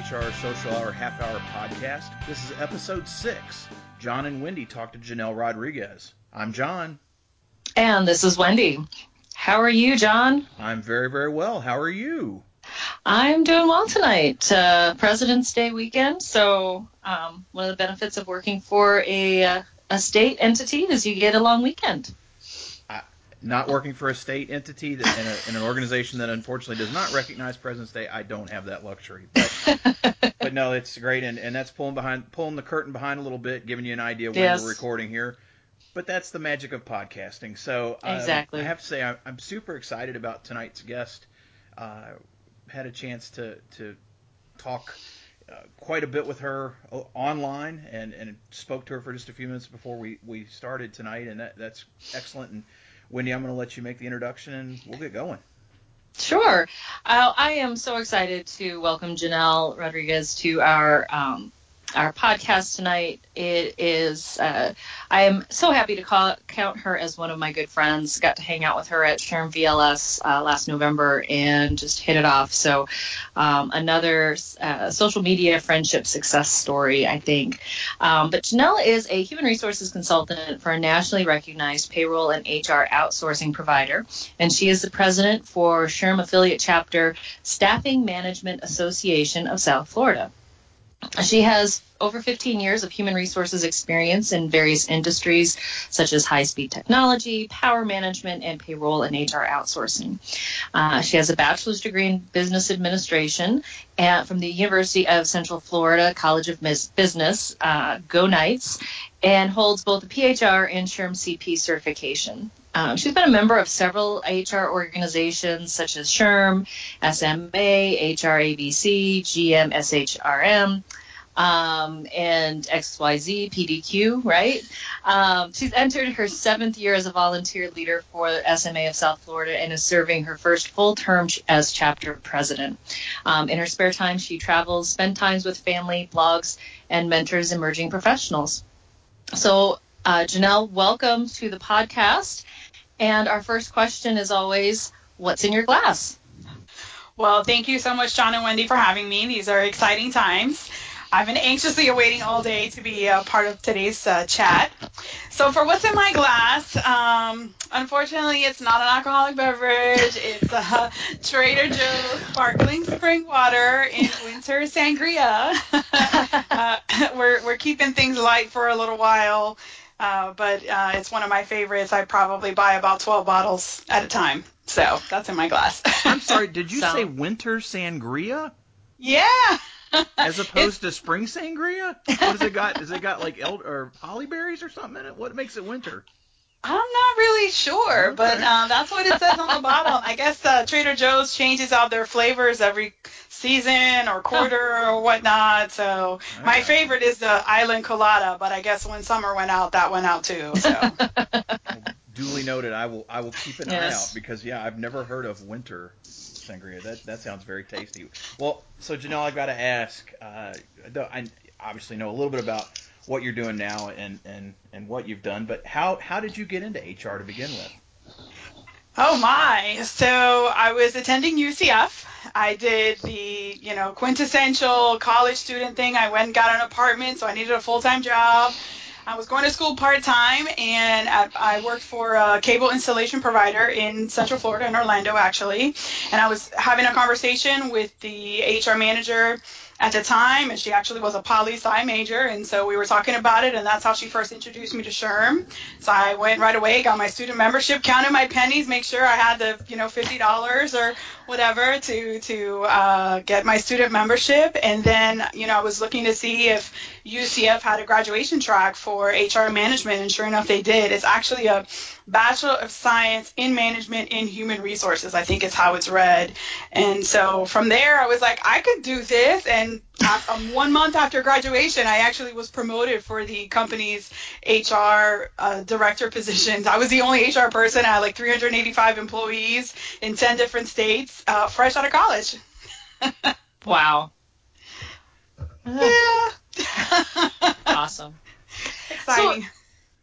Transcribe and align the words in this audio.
HR 0.00 0.32
Social 0.32 0.72
Hour 0.76 0.92
Half 0.92 1.20
Hour 1.20 1.38
Podcast. 1.52 2.08
This 2.26 2.42
is 2.42 2.58
episode 2.58 3.06
six. 3.06 3.68
Jon 3.98 4.24
and 4.24 4.42
Wendy 4.42 4.64
talk 4.64 4.94
to 4.94 4.98
Janelle 4.98 5.36
Rodriguez. 5.36 6.14
I'm 6.32 6.54
Jon. 6.54 6.98
And 7.76 8.08
this 8.08 8.24
is 8.24 8.38
Wendy. 8.38 8.78
How 9.34 9.60
are 9.60 9.68
you, 9.68 9.96
Jon? 9.96 10.46
I'm 10.58 10.80
very, 10.80 11.10
very 11.10 11.28
well. 11.28 11.60
How 11.60 11.78
are 11.78 11.90
you? 11.90 12.42
I'm 13.04 13.44
doing 13.44 13.68
well 13.68 13.86
tonight. 13.88 14.50
Uh, 14.50 14.94
President's 14.94 15.52
Day 15.52 15.70
weekend. 15.70 16.22
So, 16.22 16.88
um, 17.04 17.44
one 17.52 17.66
of 17.66 17.70
the 17.70 17.76
benefits 17.76 18.16
of 18.16 18.26
working 18.26 18.62
for 18.62 19.04
a, 19.06 19.44
uh, 19.44 19.62
a 19.90 19.98
state 19.98 20.38
entity 20.40 20.84
is 20.84 21.04
you 21.04 21.14
get 21.14 21.34
a 21.34 21.40
long 21.40 21.62
weekend 21.62 22.10
not 23.42 23.68
working 23.68 23.94
for 23.94 24.08
a 24.08 24.14
state 24.14 24.50
entity 24.50 24.96
that, 24.96 25.18
in, 25.18 25.26
a, 25.26 25.36
in, 25.48 25.62
an 25.62 25.68
organization 25.68 26.18
that 26.18 26.28
unfortunately 26.28 26.84
does 26.84 26.92
not 26.92 27.12
recognize 27.12 27.56
President's 27.56 27.92
Day, 27.92 28.06
I 28.06 28.22
don't 28.22 28.50
have 28.50 28.66
that 28.66 28.84
luxury. 28.84 29.26
But, 29.32 30.34
but 30.38 30.52
no, 30.52 30.72
it's 30.72 30.96
great, 30.98 31.24
and, 31.24 31.38
and 31.38 31.54
that's 31.54 31.70
pulling 31.70 31.94
behind 31.94 32.30
pulling 32.32 32.56
the 32.56 32.62
curtain 32.62 32.92
behind 32.92 33.18
a 33.20 33.22
little 33.22 33.38
bit, 33.38 33.66
giving 33.66 33.84
you 33.84 33.92
an 33.92 34.00
idea 34.00 34.30
when 34.30 34.38
yes. 34.38 34.62
we're 34.62 34.68
recording 34.68 35.08
here. 35.08 35.36
But 35.94 36.06
that's 36.06 36.30
the 36.30 36.38
magic 36.38 36.72
of 36.72 36.84
podcasting. 36.84 37.58
So 37.58 37.98
uh, 38.04 38.16
exactly, 38.20 38.60
I 38.60 38.64
have 38.64 38.80
to 38.80 38.86
say 38.86 39.02
I'm, 39.02 39.16
I'm 39.24 39.38
super 39.38 39.74
excited 39.74 40.16
about 40.16 40.44
tonight's 40.44 40.82
guest. 40.82 41.26
Uh, 41.76 42.10
had 42.68 42.86
a 42.86 42.92
chance 42.92 43.30
to 43.30 43.58
to 43.76 43.96
talk. 44.58 44.94
Uh, 45.50 45.54
quite 45.80 46.04
a 46.04 46.06
bit 46.06 46.28
with 46.28 46.38
her 46.38 46.76
uh, 46.92 47.00
online 47.12 47.84
and, 47.90 48.12
and 48.14 48.36
spoke 48.52 48.84
to 48.84 48.94
her 48.94 49.00
for 49.00 49.12
just 49.12 49.28
a 49.28 49.32
few 49.32 49.48
minutes 49.48 49.66
before 49.66 49.98
we, 49.98 50.16
we 50.24 50.44
started 50.44 50.94
tonight, 50.94 51.26
and 51.26 51.40
that, 51.40 51.58
that's 51.58 51.86
excellent. 52.14 52.52
And 52.52 52.62
Wendy, 53.10 53.32
I'm 53.32 53.42
going 53.42 53.52
to 53.52 53.58
let 53.58 53.76
you 53.76 53.82
make 53.82 53.98
the 53.98 54.06
introduction 54.06 54.54
and 54.54 54.80
we'll 54.86 54.98
get 54.98 55.12
going. 55.12 55.38
Sure. 56.16 56.68
Uh, 57.04 57.32
I 57.36 57.52
am 57.52 57.76
so 57.76 57.96
excited 57.96 58.46
to 58.46 58.80
welcome 58.80 59.16
Janelle 59.16 59.76
Rodriguez 59.76 60.36
to 60.36 60.60
our 60.60 61.06
um, 61.10 61.52
our 61.94 62.12
podcast 62.12 62.76
tonight. 62.76 63.20
It 63.34 63.74
is, 63.78 64.38
uh, 64.38 64.74
I 65.10 65.22
am 65.22 65.44
so 65.50 65.70
happy 65.70 65.96
to 65.96 66.02
call, 66.02 66.36
count 66.46 66.80
her 66.80 66.96
as 66.96 67.18
one 67.18 67.30
of 67.30 67.38
my 67.38 67.52
good 67.52 67.68
friends. 67.68 68.20
Got 68.20 68.36
to 68.36 68.42
hang 68.42 68.64
out 68.64 68.76
with 68.76 68.88
her 68.88 69.04
at 69.04 69.18
SHRM 69.18 69.52
VLS 69.52 70.20
uh, 70.24 70.42
last 70.42 70.68
November 70.68 71.24
and 71.28 71.78
just 71.78 72.00
hit 72.00 72.16
it 72.16 72.24
off. 72.24 72.52
So, 72.52 72.86
um, 73.34 73.70
another 73.74 74.36
uh, 74.60 74.90
social 74.90 75.22
media 75.22 75.60
friendship 75.60 76.06
success 76.06 76.50
story, 76.50 77.06
I 77.06 77.18
think. 77.18 77.60
Um, 78.00 78.30
but 78.30 78.44
Janelle 78.44 78.84
is 78.84 79.08
a 79.10 79.22
human 79.22 79.44
resources 79.44 79.90
consultant 79.90 80.62
for 80.62 80.72
a 80.72 80.78
nationally 80.78 81.24
recognized 81.24 81.90
payroll 81.90 82.30
and 82.30 82.46
HR 82.46 82.86
outsourcing 82.90 83.52
provider, 83.52 84.06
and 84.38 84.52
she 84.52 84.68
is 84.68 84.82
the 84.82 84.90
president 84.90 85.46
for 85.46 85.86
SHRM 85.86 86.22
affiliate 86.22 86.60
chapter 86.60 87.16
Staffing 87.42 88.04
Management 88.04 88.62
Association 88.62 89.46
of 89.46 89.60
South 89.60 89.88
Florida. 89.88 90.30
She 91.22 91.42
has 91.42 91.82
over 92.00 92.22
15 92.22 92.60
years 92.60 92.82
of 92.82 92.90
human 92.90 93.14
resources 93.14 93.64
experience 93.64 94.32
in 94.32 94.48
various 94.48 94.88
industries 94.88 95.56
such 95.90 96.12
as 96.12 96.24
high 96.24 96.44
speed 96.44 96.70
technology, 96.70 97.48
power 97.48 97.84
management, 97.84 98.42
and 98.42 98.60
payroll 98.60 99.02
and 99.02 99.14
HR 99.14 99.44
outsourcing. 99.44 100.18
Uh, 100.72 101.00
she 101.00 101.16
has 101.16 101.30
a 101.30 101.36
bachelor's 101.36 101.80
degree 101.80 102.06
in 102.06 102.18
business 102.18 102.70
administration 102.70 103.62
at, 103.98 104.26
from 104.26 104.38
the 104.38 104.48
University 104.48 105.06
of 105.06 105.26
Central 105.26 105.60
Florida 105.60 106.14
College 106.14 106.48
of 106.48 106.60
Business, 106.60 107.56
uh, 107.60 107.98
Go 108.08 108.26
Knights, 108.26 108.78
and 109.22 109.50
holds 109.50 109.84
both 109.84 110.04
a 110.04 110.06
PHR 110.06 110.72
and 110.72 110.86
SHRM 110.86 111.12
CP 111.12 111.58
certification. 111.58 112.50
Um, 112.74 112.96
she's 112.96 113.14
been 113.14 113.28
a 113.28 113.30
member 113.30 113.58
of 113.58 113.68
several 113.68 114.22
HR 114.28 114.68
organizations 114.68 115.72
such 115.72 115.96
as 115.96 116.08
SHRM, 116.08 116.66
SMA, 117.12 117.96
HRABC, 118.14 119.22
GMSHRM, 119.22 120.82
um, 121.36 122.06
and 122.14 122.64
XYZ, 122.64 123.50
PDQ, 123.52 124.24
right? 124.24 124.62
Um, 125.04 125.52
she's 125.52 125.72
entered 125.72 126.08
her 126.10 126.28
seventh 126.28 126.76
year 126.78 126.94
as 126.94 127.06
a 127.06 127.12
volunteer 127.12 127.70
leader 127.70 128.04
for 128.12 128.30
SMA 128.56 128.88
of 128.88 128.94
South 128.94 129.20
Florida 129.22 129.58
and 129.58 129.72
is 129.72 129.82
serving 129.82 130.24
her 130.24 130.36
first 130.36 130.68
full 130.68 130.94
term 130.94 131.28
as 131.48 131.72
chapter 131.72 132.14
president. 132.14 132.78
Um, 133.24 133.48
in 133.48 133.58
her 133.58 133.66
spare 133.66 133.92
time, 133.92 134.18
she 134.18 134.38
travels, 134.38 134.90
spends 134.90 135.18
time 135.18 135.40
with 135.44 135.58
family, 135.58 136.08
blogs, 136.12 136.58
and 136.88 137.08
mentors 137.08 137.52
emerging 137.52 137.90
professionals. 137.90 138.62
So, 139.34 139.78
uh, 140.04 140.24
Janelle, 140.24 140.70
welcome 140.70 141.28
to 141.28 141.48
the 141.48 141.58
podcast. 141.58 142.44
And 143.00 143.28
our 143.28 143.42
first 143.42 143.72
question 143.72 144.18
is 144.18 144.30
always, 144.30 144.92
what's 145.16 145.44
in 145.44 145.52
your 145.54 145.62
glass? 145.62 146.18
Well, 147.16 147.44
thank 147.44 147.66
you 147.66 147.78
so 147.78 147.94
much, 147.94 148.14
Jon 148.14 148.34
and 148.34 148.44
Wendy, 148.44 148.66
for 148.66 148.76
having 148.76 149.08
me. 149.08 149.26
These 149.26 149.48
are 149.48 149.60
exciting 149.60 150.12
times. 150.12 150.70
I've 151.12 151.26
been 151.26 151.38
anxiously 151.38 151.88
awaiting 151.88 152.22
all 152.22 152.42
day 152.42 152.68
to 152.70 152.82
be 152.82 153.08
a 153.08 153.22
part 153.26 153.46
of 153.46 153.60
today's 153.60 154.06
uh, 154.06 154.26
chat. 154.26 154.70
So, 155.30 155.50
for 155.50 155.64
what's 155.64 155.84
in 155.84 155.94
my 155.94 156.12
glass, 156.12 156.76
um, 156.76 157.52
unfortunately, 157.72 158.44
it's 158.44 158.60
not 158.60 158.80
an 158.80 158.86
alcoholic 158.86 159.34
beverage. 159.34 160.16
It's 160.16 160.52
a 160.52 160.90
Trader 161.22 161.68
Joe's 161.68 162.20
sparkling 162.30 162.84
spring 162.84 163.26
water 163.26 163.86
in 163.92 164.08
winter 164.24 164.60
sangria. 164.62 165.54
uh, 166.50 166.76
we're, 167.16 167.44
we're 167.44 167.56
keeping 167.56 167.92
things 167.92 168.18
light 168.18 168.50
for 168.50 168.68
a 168.68 168.76
little 168.76 168.96
while. 168.96 169.58
Uh, 170.00 170.32
but 170.32 170.66
uh, 170.66 170.92
it's 170.94 171.12
one 171.12 171.22
of 171.22 171.28
my 171.28 171.44
favorites. 171.44 171.92
I 171.92 172.06
probably 172.06 172.54
buy 172.54 172.74
about 172.74 173.00
12 173.00 173.26
bottles 173.26 173.84
at 173.90 174.02
a 174.02 174.08
time. 174.08 174.44
So 174.64 174.98
that's 175.10 175.28
in 175.28 175.36
my 175.36 175.48
glass. 175.48 175.82
I'm 176.06 176.20
sorry, 176.20 176.46
did 176.48 176.72
you 176.72 176.80
so. 176.80 176.90
say 176.90 177.04
winter 177.04 177.58
sangria? 177.58 178.52
Yeah. 178.98 179.58
As 180.16 180.38
opposed 180.38 180.80
to 180.82 180.92
spring 180.92 181.26
sangria? 181.26 181.96
What 182.06 182.18
has 182.18 182.40
it 182.40 182.54
got? 182.54 182.78
Has 182.78 182.90
it 182.90 183.02
got 183.02 183.20
like 183.20 183.38
el- 183.40 183.60
or 183.62 183.92
holly 184.00 184.24
berries 184.24 184.62
or 184.62 184.70
something 184.70 184.98
in 184.98 185.06
it? 185.06 185.16
What 185.18 185.34
makes 185.34 185.58
it 185.58 185.64
winter? 185.66 186.04
I'm 186.62 186.76
not 186.76 187.16
really 187.16 187.50
sure, 187.50 188.08
okay. 188.08 188.16
but 188.16 188.38
uh, 188.38 188.66
that's 188.68 188.90
what 188.90 189.06
it 189.06 189.18
says 189.18 189.38
on 189.38 189.54
the 189.54 189.62
bottle. 189.62 189.98
I 190.02 190.14
guess 190.16 190.44
uh, 190.44 190.66
Trader 190.66 190.94
Joe's 190.94 191.34
changes 191.34 191.72
out 191.72 191.90
their 191.90 192.04
flavors 192.04 192.60
every 192.60 192.94
season 193.28 194.08
or 194.08 194.20
quarter 194.20 194.76
huh. 194.76 194.92
or 194.92 195.02
whatnot. 195.02 195.72
So 195.72 196.20
okay. 196.34 196.44
my 196.44 196.60
favorite 196.60 197.02
is 197.02 197.18
the 197.18 197.42
Island 197.46 197.84
Colada, 197.84 198.36
but 198.38 198.52
I 198.52 198.60
guess 198.60 198.84
when 198.84 199.02
summer 199.02 199.34
went 199.34 199.50
out, 199.50 199.72
that 199.72 199.90
went 199.90 200.06
out 200.06 200.24
too. 200.24 200.52
So. 200.56 200.74
duly 202.14 202.42
noted. 202.42 202.72
I 202.72 202.86
will 202.86 203.06
I 203.08 203.20
will 203.20 203.32
keep 203.32 203.60
an 203.60 203.70
yes. 203.70 203.94
eye 203.94 203.96
out 203.96 204.14
because 204.14 204.44
yeah, 204.44 204.62
I've 204.62 204.78
never 204.78 205.04
heard 205.04 205.26
of 205.26 205.42
winter 205.42 205.92
sangria. 206.04 206.82
That 206.82 207.02
that 207.04 207.20
sounds 207.20 207.44
very 207.44 207.64
tasty. 207.64 208.10
Well, 208.38 208.62
so 208.78 208.96
Janelle, 208.96 209.22
I've 209.22 209.34
got 209.34 209.46
to 209.46 209.58
ask. 209.58 210.12
Uh, 210.20 210.52
I 210.96 211.26
obviously 211.58 211.96
know 211.96 212.10
a 212.10 212.12
little 212.12 212.30
bit 212.30 212.40
about 212.40 212.68
what 213.06 213.22
you're 213.22 213.32
doing 213.32 213.56
now 213.56 213.88
and 213.88 214.18
and 214.24 214.54
and 214.72 214.88
what 214.88 215.08
you've 215.08 215.22
done, 215.22 215.46
but 215.46 215.66
how 215.66 215.96
how 215.96 216.20
did 216.20 216.36
you 216.36 216.44
get 216.44 216.62
into 216.62 216.80
HR 216.80 217.18
to 217.18 217.24
begin 217.24 217.50
with? 217.50 217.72
Oh 218.96 219.16
my! 219.18 219.80
So 219.82 220.50
I 220.54 220.72
was 220.72 220.96
attending 220.96 221.38
UCF. 221.38 222.04
I 222.34 222.56
did 222.56 222.98
the 223.00 223.58
you 223.60 223.74
know 223.74 223.92
quintessential 223.92 224.98
college 224.98 225.36
student 225.36 225.76
thing. 225.76 225.96
I 225.96 226.10
went 226.10 226.26
and 226.26 226.34
got 226.34 226.54
an 226.54 226.60
apartment, 226.60 227.18
so 227.18 227.26
I 227.26 227.34
needed 227.34 227.52
a 227.52 227.60
full 227.60 227.80
time 227.80 228.02
job. 228.02 228.52
I 229.06 229.16
was 229.16 229.26
going 229.26 229.44
to 229.44 229.50
school 229.50 229.74
part 229.76 230.02
time, 230.02 230.46
and 230.56 231.08
I 231.08 231.62
worked 231.64 231.82
for 231.82 232.14
a 232.14 232.40
cable 232.40 232.70
installation 232.70 233.20
provider 233.20 233.66
in 233.66 234.08
Central 234.08 234.38
Florida, 234.38 234.68
in 234.68 234.76
Orlando, 234.76 235.16
actually. 235.16 235.74
And 236.12 236.20
I 236.20 236.28
was 236.28 236.48
having 236.50 236.84
a 236.84 236.92
conversation 236.92 237.70
with 237.70 237.98
the 238.00 238.62
HR 238.64 238.76
manager 238.76 239.38
at 239.80 239.92
the 239.92 240.02
time, 240.02 240.50
and 240.50 240.58
she 240.58 240.72
actually 240.72 241.00
was 241.00 241.14
a 241.14 241.22
poli 241.22 241.54
sci 241.54 241.84
major, 241.84 242.20
and 242.20 242.46
so 242.46 242.66
we 242.66 242.76
were 242.76 242.84
talking 242.84 243.14
about 243.14 243.44
it, 243.44 243.54
and 243.54 243.66
that's 243.66 243.82
how 243.82 243.94
she 243.94 244.08
first 244.08 244.30
introduced 244.30 244.74
me 244.74 244.82
to 244.82 244.90
SHRM. 244.90 245.46
So 245.80 245.90
I 245.90 246.14
went 246.16 246.38
right 246.38 246.54
away, 246.54 246.82
got 246.82 246.98
my 246.98 247.06
student 247.06 247.38
membership, 247.38 247.82
counted 247.82 248.12
my 248.12 248.26
pennies, 248.26 248.68
make 248.68 248.84
sure 248.84 249.02
I 249.02 249.16
had 249.16 249.38
the 249.38 249.58
you 249.68 249.76
know 249.76 249.88
fifty 249.88 250.18
dollars 250.18 250.74
or 250.74 250.92
whatever 251.24 251.78
to 251.78 252.20
to 252.20 252.62
uh, 252.64 253.20
get 253.20 253.46
my 253.46 253.56
student 253.56 253.90
membership, 253.90 254.58
and 254.62 254.84
then 254.84 255.26
you 255.32 255.46
know 255.46 255.56
I 255.56 255.62
was 255.62 255.80
looking 255.80 256.04
to 256.04 256.12
see 256.12 256.48
if 256.48 256.74
UCF 257.06 257.60
had 257.62 257.80
a 257.80 257.86
graduation 257.86 258.38
track 258.38 258.76
for 258.76 259.08
HR 259.08 259.48
management, 259.50 260.02
and 260.02 260.12
sure 260.12 260.26
enough 260.26 260.46
they 260.46 260.60
did. 260.60 260.92
It's 260.92 261.04
actually 261.04 261.46
a 261.46 261.66
Bachelor 262.10 262.54
of 262.54 262.72
Science 262.72 263.32
in 263.36 263.54
Management 263.54 264.08
in 264.08 264.26
Human 264.26 264.62
Resources, 264.62 265.14
I 265.14 265.22
think 265.22 265.44
is 265.44 265.54
how 265.54 265.76
it's 265.76 265.88
read. 265.88 266.32
And 266.72 267.06
so 267.06 267.44
from 267.44 267.68
there, 267.68 268.00
I 268.00 268.06
was 268.06 268.20
like, 268.20 268.40
I 268.44 268.60
could 268.60 268.82
do 268.82 269.02
this. 269.02 269.46
And 269.46 269.69
um, 270.28 270.52
one 270.54 270.72
month 270.72 270.96
after 270.96 271.22
graduation, 271.22 271.86
I 271.86 271.98
actually 271.98 272.32
was 272.32 272.50
promoted 272.50 273.02
for 273.04 273.24
the 273.24 273.48
company's 273.48 274.10
HR 274.46 275.30
uh, 275.38 275.62
director 275.64 276.10
positions. 276.10 276.66
I 276.66 276.78
was 276.78 276.88
the 276.88 277.02
only 277.02 277.24
HR 277.30 277.50
person. 277.50 277.84
I 277.84 277.88
had 277.88 277.98
like 278.00 278.16
385 278.16 278.98
employees 278.98 279.74
in 280.00 280.16
10 280.16 280.36
different 280.36 280.68
states, 280.68 281.22
uh, 281.26 281.48
fresh 281.48 281.76
out 281.76 281.84
of 281.84 281.92
college. 281.92 282.36
wow. 283.64 284.10
Yeah. 285.66 286.30
awesome. 287.66 288.14
Exciting. 288.90 289.42
So, 289.42 289.48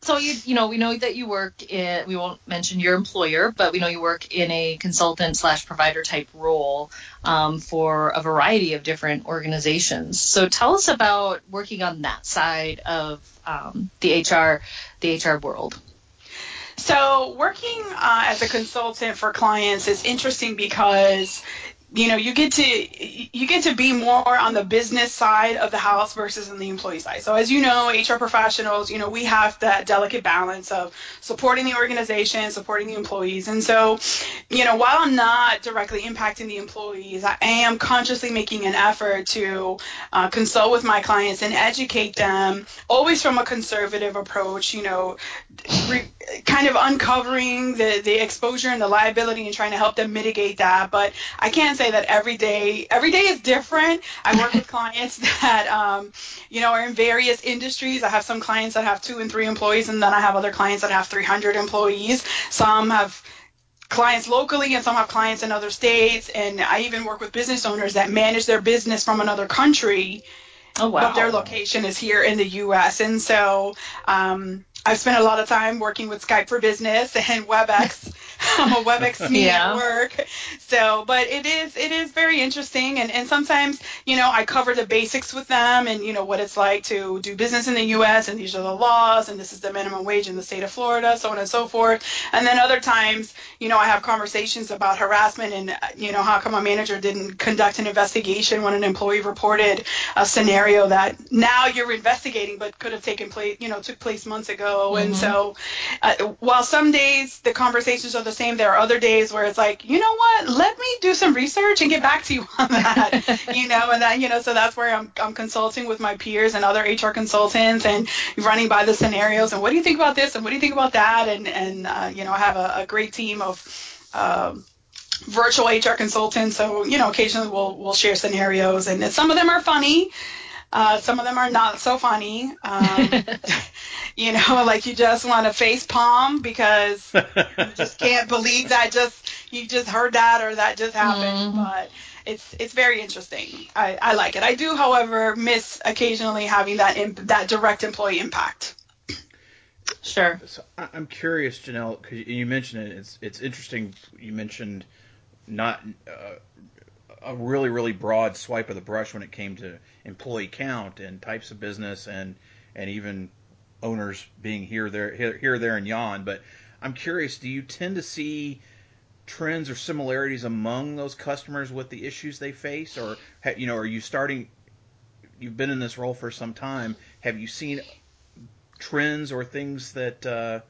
so 0.08 0.18
you 0.18 0.36
you 0.46 0.56
know 0.56 0.68
we 0.68 0.78
know 0.78 0.96
that 0.96 1.16
you 1.18 1.28
work 1.28 1.70
in 1.70 2.08
we 2.08 2.16
won't 2.16 2.40
mention 2.48 2.80
your 2.80 2.96
employer 2.96 3.52
but 3.52 3.74
we 3.74 3.80
know 3.80 3.88
you 3.88 4.02
work 4.02 4.34
in 4.34 4.50
a 4.52 4.78
consultant 4.78 5.36
slash 5.36 5.66
provider 5.66 6.02
type 6.02 6.30
role 6.34 6.90
um, 7.26 7.60
for 7.60 8.10
a 8.10 8.22
variety 8.22 8.74
of 8.74 8.84
different 8.84 9.26
organizations. 9.26 10.20
So 10.20 10.48
tell 10.48 10.76
us 10.76 10.88
about 10.88 11.42
working 11.50 11.84
on 11.84 12.04
that 12.04 12.26
side 12.26 12.80
of 12.86 13.20
um, 13.46 13.90
the 14.00 14.22
hr 14.22 14.62
the 15.02 15.18
hr 15.18 15.38
world. 15.40 15.78
So 16.78 17.36
working 17.38 17.84
uh, 17.90 18.26
as 18.28 18.42
a 18.42 18.48
consultant 18.48 19.18
for 19.18 19.34
clients 19.34 19.90
is 19.90 20.06
interesting 20.06 20.56
because 20.56 21.44
you 21.94 22.10
know 22.10 22.18
you 22.18 22.34
get 22.34 22.54
to 22.54 22.64
you 22.64 23.48
get 23.48 23.64
to 23.64 23.74
be 23.74 23.94
more 23.94 24.38
on 24.38 24.54
the 24.54 24.64
business 24.64 25.14
side 25.14 25.56
of 25.56 25.72
the 25.72 25.78
house 25.78 26.14
versus 26.14 26.50
on 26.50 26.60
the 26.60 26.68
employee 26.68 27.00
side. 27.00 27.22
So 27.22 27.34
as 27.34 27.50
you 27.50 27.62
know 27.62 27.90
hr 27.90 28.18
professionals 28.18 28.92
you 28.92 28.98
know 28.98 29.10
we 29.10 29.26
have 29.26 29.58
that 29.60 29.86
delicate 29.86 30.24
balance 30.24 30.72
of 30.72 30.94
supporting 31.22 31.66
the 31.66 31.76
organization 31.76 32.52
supporting 32.52 32.88
the 32.88 32.96
employees. 32.96 33.48
And 33.48 33.64
so 33.64 34.00
you 34.50 34.66
know 34.66 34.76
while 34.76 34.98
i'm 35.00 35.16
not 35.16 35.62
directly 35.62 36.02
impacting 36.02 36.48
the 36.48 36.58
employees 36.58 37.24
i 37.24 37.38
am 37.42 37.78
consciously 37.78 38.32
making 38.32 38.66
an 38.66 38.76
effort 38.76 39.28
to 39.28 39.78
uh, 40.12 40.28
consult 40.30 40.72
with 40.72 40.84
my 40.84 41.02
clients 41.02 41.42
and 41.42 41.54
educate 41.54 42.16
them 42.16 42.66
always 42.90 43.22
from 43.22 43.38
a 43.38 43.46
conservative 43.46 44.16
approach 44.16 44.74
you 44.74 44.84
know 44.84 45.16
re- 45.90 46.42
kind 46.46 46.68
of 46.68 46.76
uncovering 46.78 47.76
the 47.76 48.02
the 48.04 48.22
exposure 48.22 48.70
and 48.70 48.82
the 48.82 48.88
liability 48.88 49.46
and 49.46 49.56
trying 49.56 49.72
to 49.72 49.78
help 49.78 49.96
them 49.96 50.12
mitigate 50.12 50.58
that 50.58 50.92
but 50.92 51.14
i 51.40 51.50
can't 51.50 51.78
say 51.78 51.92
that 51.92 52.06
every 52.06 52.38
day 52.38 52.88
every 52.92 53.12
day 53.12 53.28
is 53.28 53.40
different. 53.42 54.02
I 54.24 54.38
work 54.38 54.54
with 54.54 54.68
clients 54.76 55.18
that 55.42 55.68
um, 55.68 56.12
you 56.50 56.62
know 56.62 56.72
are 56.72 56.86
in 56.86 56.94
various 56.94 57.42
industries. 57.44 58.04
I 58.04 58.10
have 58.10 58.24
some 58.24 58.40
clients 58.40 58.76
that 58.76 58.84
have 58.84 59.02
two 59.02 59.20
and 59.20 59.32
three 59.32 59.46
employees, 59.46 59.90
and 59.90 60.02
then 60.02 60.14
I 60.14 60.20
have 60.20 60.36
other 60.36 60.52
clients 60.52 60.82
that 60.82 60.92
have 60.92 61.08
300 61.08 61.56
employees. 61.56 62.26
Some 62.50 62.90
have 62.90 63.22
clients 63.90 64.28
locally 64.28 64.76
and 64.76 64.84
some 64.84 64.96
have 64.96 65.08
clients 65.08 65.44
in 65.44 65.52
other 65.52 65.70
states 65.70 66.28
and 66.28 66.60
I 66.60 66.82
even 66.82 67.06
work 67.06 67.22
with 67.22 67.32
business 67.32 67.66
owners 67.66 67.94
that 67.94 68.10
manage 68.10 68.46
their 68.46 68.60
business 68.60 69.06
from 69.06 69.22
another 69.22 69.46
country 69.46 70.24
oh, 70.78 70.90
wow. 70.90 71.04
but 71.04 71.14
their 71.16 71.32
location 71.32 71.86
is 71.86 71.98
here 71.98 72.22
in 72.22 72.38
the 72.38 72.48
US 72.64 73.00
and 73.00 73.22
so 73.22 73.76
um, 74.06 74.66
I've 74.88 74.98
spent 74.98 75.20
a 75.20 75.24
lot 75.24 75.42
of 75.42 75.50
time 75.50 75.80
working 75.80 76.08
with 76.08 76.26
Skype 76.26 76.48
for 76.48 76.62
Business 76.62 77.14
and 77.14 77.46
WebEx 77.46 78.14
I'm 78.40 78.74
a 78.86 78.90
WebEx 78.90 79.30
me 79.30 79.46
yeah. 79.46 79.72
at 79.72 79.76
work. 79.76 80.28
So, 80.60 81.06
but 81.06 81.28
it 81.28 81.46
is 81.46 81.78
it 81.78 81.92
is 81.92 82.12
very 82.12 82.42
interesting, 82.42 83.00
and 83.00 83.12
and 83.12 83.28
sometimes 83.28 83.82
you 84.06 84.18
know 84.18 84.30
I 84.32 84.46
cover 84.46 84.74
the 84.74 84.86
basics 84.86 85.34
with 85.34 85.48
them, 85.48 85.88
and 85.88 86.04
you 86.04 86.14
know 86.14 86.26
what 86.26 86.40
it's 86.40 86.58
like 86.58 86.84
to 86.86 87.20
do 87.20 87.36
business 87.36 87.68
in 87.68 87.74
the 87.74 87.84
U.S. 87.84 88.28
and 88.28 88.40
these 88.40 88.56
are 88.56 88.64
the 88.64 88.74
laws, 88.74 89.30
and 89.30 89.40
this 89.40 89.54
is 89.54 89.60
the 89.60 89.74
minimum 89.74 90.06
wage 90.06 90.28
in 90.28 90.36
the 90.36 90.44
state 90.44 90.64
of 90.64 90.72
Florida, 90.72 91.18
so 91.18 91.30
on 91.30 91.38
and 91.38 91.50
so 91.50 91.68
forth. 91.68 92.06
And 92.32 92.46
then 92.46 92.60
other 92.60 92.80
times, 92.80 93.34
you 93.60 93.70
know, 93.70 93.78
I 93.78 93.86
have 93.86 94.02
conversations 94.02 94.72
about 94.72 94.98
harassment, 94.98 95.54
and 95.54 95.78
you 95.96 96.12
know 96.12 96.22
how 96.22 96.40
come 96.40 96.54
a 96.54 96.62
manager 96.62 97.00
didn't 97.00 97.38
conduct 97.38 97.80
an 97.80 97.88
investigation 97.88 98.62
when 98.64 98.74
an 98.74 98.84
employee 98.84 99.22
reported 99.22 99.86
a 100.16 100.26
scenario 100.26 100.88
that 100.88 101.32
now 101.32 101.68
you're 101.68 101.92
investigating, 101.92 102.58
but 102.58 102.78
could 102.80 102.92
have 102.92 103.04
taken 103.04 103.30
place, 103.30 103.58
you 103.60 103.70
know, 103.70 103.82
took 103.82 104.00
place 104.00 104.26
months 104.26 104.50
ago. 104.50 104.94
Mm-hmm. 104.94 105.08
And 105.08 105.16
so, 105.16 105.56
uh, 106.02 106.16
while 106.40 106.64
some 106.64 106.92
days 106.92 107.40
the 107.40 107.54
conversations 107.54 108.16
are 108.16 108.24
the 108.28 108.36
same. 108.36 108.58
There 108.58 108.72
are 108.72 108.78
other 108.78 109.00
days 109.00 109.32
where 109.34 109.46
it's 109.46 109.58
like, 109.58 109.86
you 109.86 110.00
know 110.00 110.16
what? 110.16 110.50
Let 110.50 110.78
me 110.78 110.86
do 111.02 111.14
some 111.14 111.34
research 111.34 111.82
and 111.82 111.90
get 111.90 112.02
back 112.02 112.24
to 112.26 112.36
you 112.36 112.42
on 112.60 112.70
that. 112.70 113.24
you 113.54 113.68
know, 113.68 113.92
and 113.92 114.02
that 114.02 114.20
you 114.20 114.30
know, 114.30 114.42
so 114.42 114.54
that's 114.54 114.78
where 114.78 114.96
I'm 114.96 115.12
I'm 115.20 115.34
consulting 115.34 115.88
with 115.88 116.00
my 116.00 116.16
peers 116.18 116.54
and 116.56 116.64
other 116.64 116.82
HR 116.82 117.12
consultants 117.12 117.86
and 117.86 118.08
running 118.38 118.68
by 118.68 118.86
the 118.86 118.94
scenarios 118.94 119.54
and 119.54 119.62
what 119.62 119.72
do 119.72 119.76
you 119.76 119.84
think 119.84 119.98
about 119.98 120.16
this 120.16 120.36
and 120.36 120.44
what 120.44 120.52
do 120.52 120.56
you 120.56 120.62
think 120.62 120.74
about 120.74 120.94
that 120.94 121.28
and 121.30 121.48
and 121.48 121.88
uh, 121.88 122.12
you 122.14 122.24
know, 122.24 122.32
I 122.32 122.38
have 122.38 122.58
a, 122.58 122.84
a 122.84 122.86
great 122.86 123.14
team 123.14 123.42
of. 123.42 123.64
Um, 124.14 124.66
virtual 125.26 125.68
HR 125.68 125.96
consultants. 125.98 126.56
So, 126.56 126.86
you 126.86 127.00
know, 127.00 127.10
occasionally 127.10 127.50
we'll 127.50 127.76
we'll 127.76 127.94
share 127.94 128.16
scenarios 128.16 128.88
and 128.88 129.04
some 129.06 129.32
of 129.32 129.36
them 129.36 129.50
are 129.50 129.62
funny 129.62 130.12
uh, 130.72 131.00
some 131.00 131.20
of 131.20 131.26
them 131.26 131.38
are 131.38 131.50
not 131.50 131.80
so 131.80 131.98
funny. 131.98 132.54
Um, 132.64 133.10
you 134.16 134.34
know, 134.34 134.64
like 134.66 134.86
you 134.86 134.94
just 134.94 135.26
want 135.26 135.46
to 135.46 135.54
face 135.54 135.86
palm 135.86 136.42
because 136.42 137.14
you 137.14 137.66
just 137.76 138.00
can't 138.00 138.28
believe 138.28 138.70
that 138.70 138.92
just 138.92 139.32
you 139.52 139.68
just 139.68 139.88
heard 139.88 140.14
that 140.14 140.42
or 140.42 140.56
that 140.56 140.78
just 140.78 140.94
happened. 140.96 141.54
Mm. 141.54 141.56
But 141.56 141.90
it's 142.26 142.56
it's 142.60 142.74
very 142.74 143.02
interesting. 143.02 143.48
I, 143.76 143.98
I 144.02 144.14
like 144.16 144.36
it. 144.36 144.44
I 144.44 144.56
do, 144.56 144.76
however, 144.76 145.36
miss 145.36 145.82
occasionally 145.86 146.46
having 146.46 146.78
that 146.78 146.98
imp- 146.98 147.28
that 147.28 147.48
direct 147.48 147.84
employee 147.84 148.20
impact. 148.20 148.76
Sure. 150.02 150.40
So 150.46 150.64
I'm 150.78 151.08
curious, 151.08 151.60
Janelle, 151.60 152.02
because 152.02 152.28
you 152.28 152.46
mentioned 152.46 152.88
it. 152.88 152.98
It's 152.98 153.20
it's 153.22 153.42
interesting. 153.42 153.94
You 154.20 154.34
mentioned 154.34 154.84
not 155.48 155.82
uh, 156.08 156.36
a 157.28 157.36
really 157.36 157.70
really 157.70 157.92
broad 157.92 158.38
swipe 158.38 158.70
of 158.70 158.76
the 158.76 158.82
brush 158.82 159.14
when 159.14 159.22
it 159.22 159.32
came 159.32 159.58
to 159.58 159.78
employee 160.06 160.48
count 160.48 161.00
and 161.00 161.22
types 161.22 161.52
of 161.52 161.60
business 161.60 162.08
and 162.08 162.36
and 162.76 162.90
even 162.90 163.30
owners 163.84 164.26
being 164.42 164.64
here 164.64 164.90
there 164.90 165.14
here, 165.14 165.38
here 165.38 165.60
there 165.60 165.78
and 165.78 165.86
yon. 165.86 166.24
But 166.24 166.42
I'm 166.82 166.94
curious 166.94 167.38
do 167.38 167.50
you 167.50 167.62
tend 167.62 167.98
to 167.98 168.02
see 168.02 168.62
trends 169.26 169.70
or 169.70 169.76
similarities 169.76 170.46
among 170.46 170.96
those 170.96 171.16
customers 171.16 171.72
with 171.72 171.90
the 171.90 172.06
issues 172.06 172.40
they 172.40 172.54
face? 172.54 172.98
Or 172.98 173.18
you 173.58 173.68
know 173.68 173.76
are 173.76 173.86
you 173.86 174.00
starting 174.00 174.48
you've 175.40 175.58
been 175.58 175.70
in 175.70 175.80
this 175.80 175.98
role 175.98 176.14
for 176.14 176.32
some 176.32 176.54
time 176.54 176.96
have 177.20 177.38
you 177.38 177.46
seen 177.46 177.82
trends 178.80 179.32
or 179.32 179.44
things 179.44 179.94
that 179.94 180.26
uh, 180.26 180.62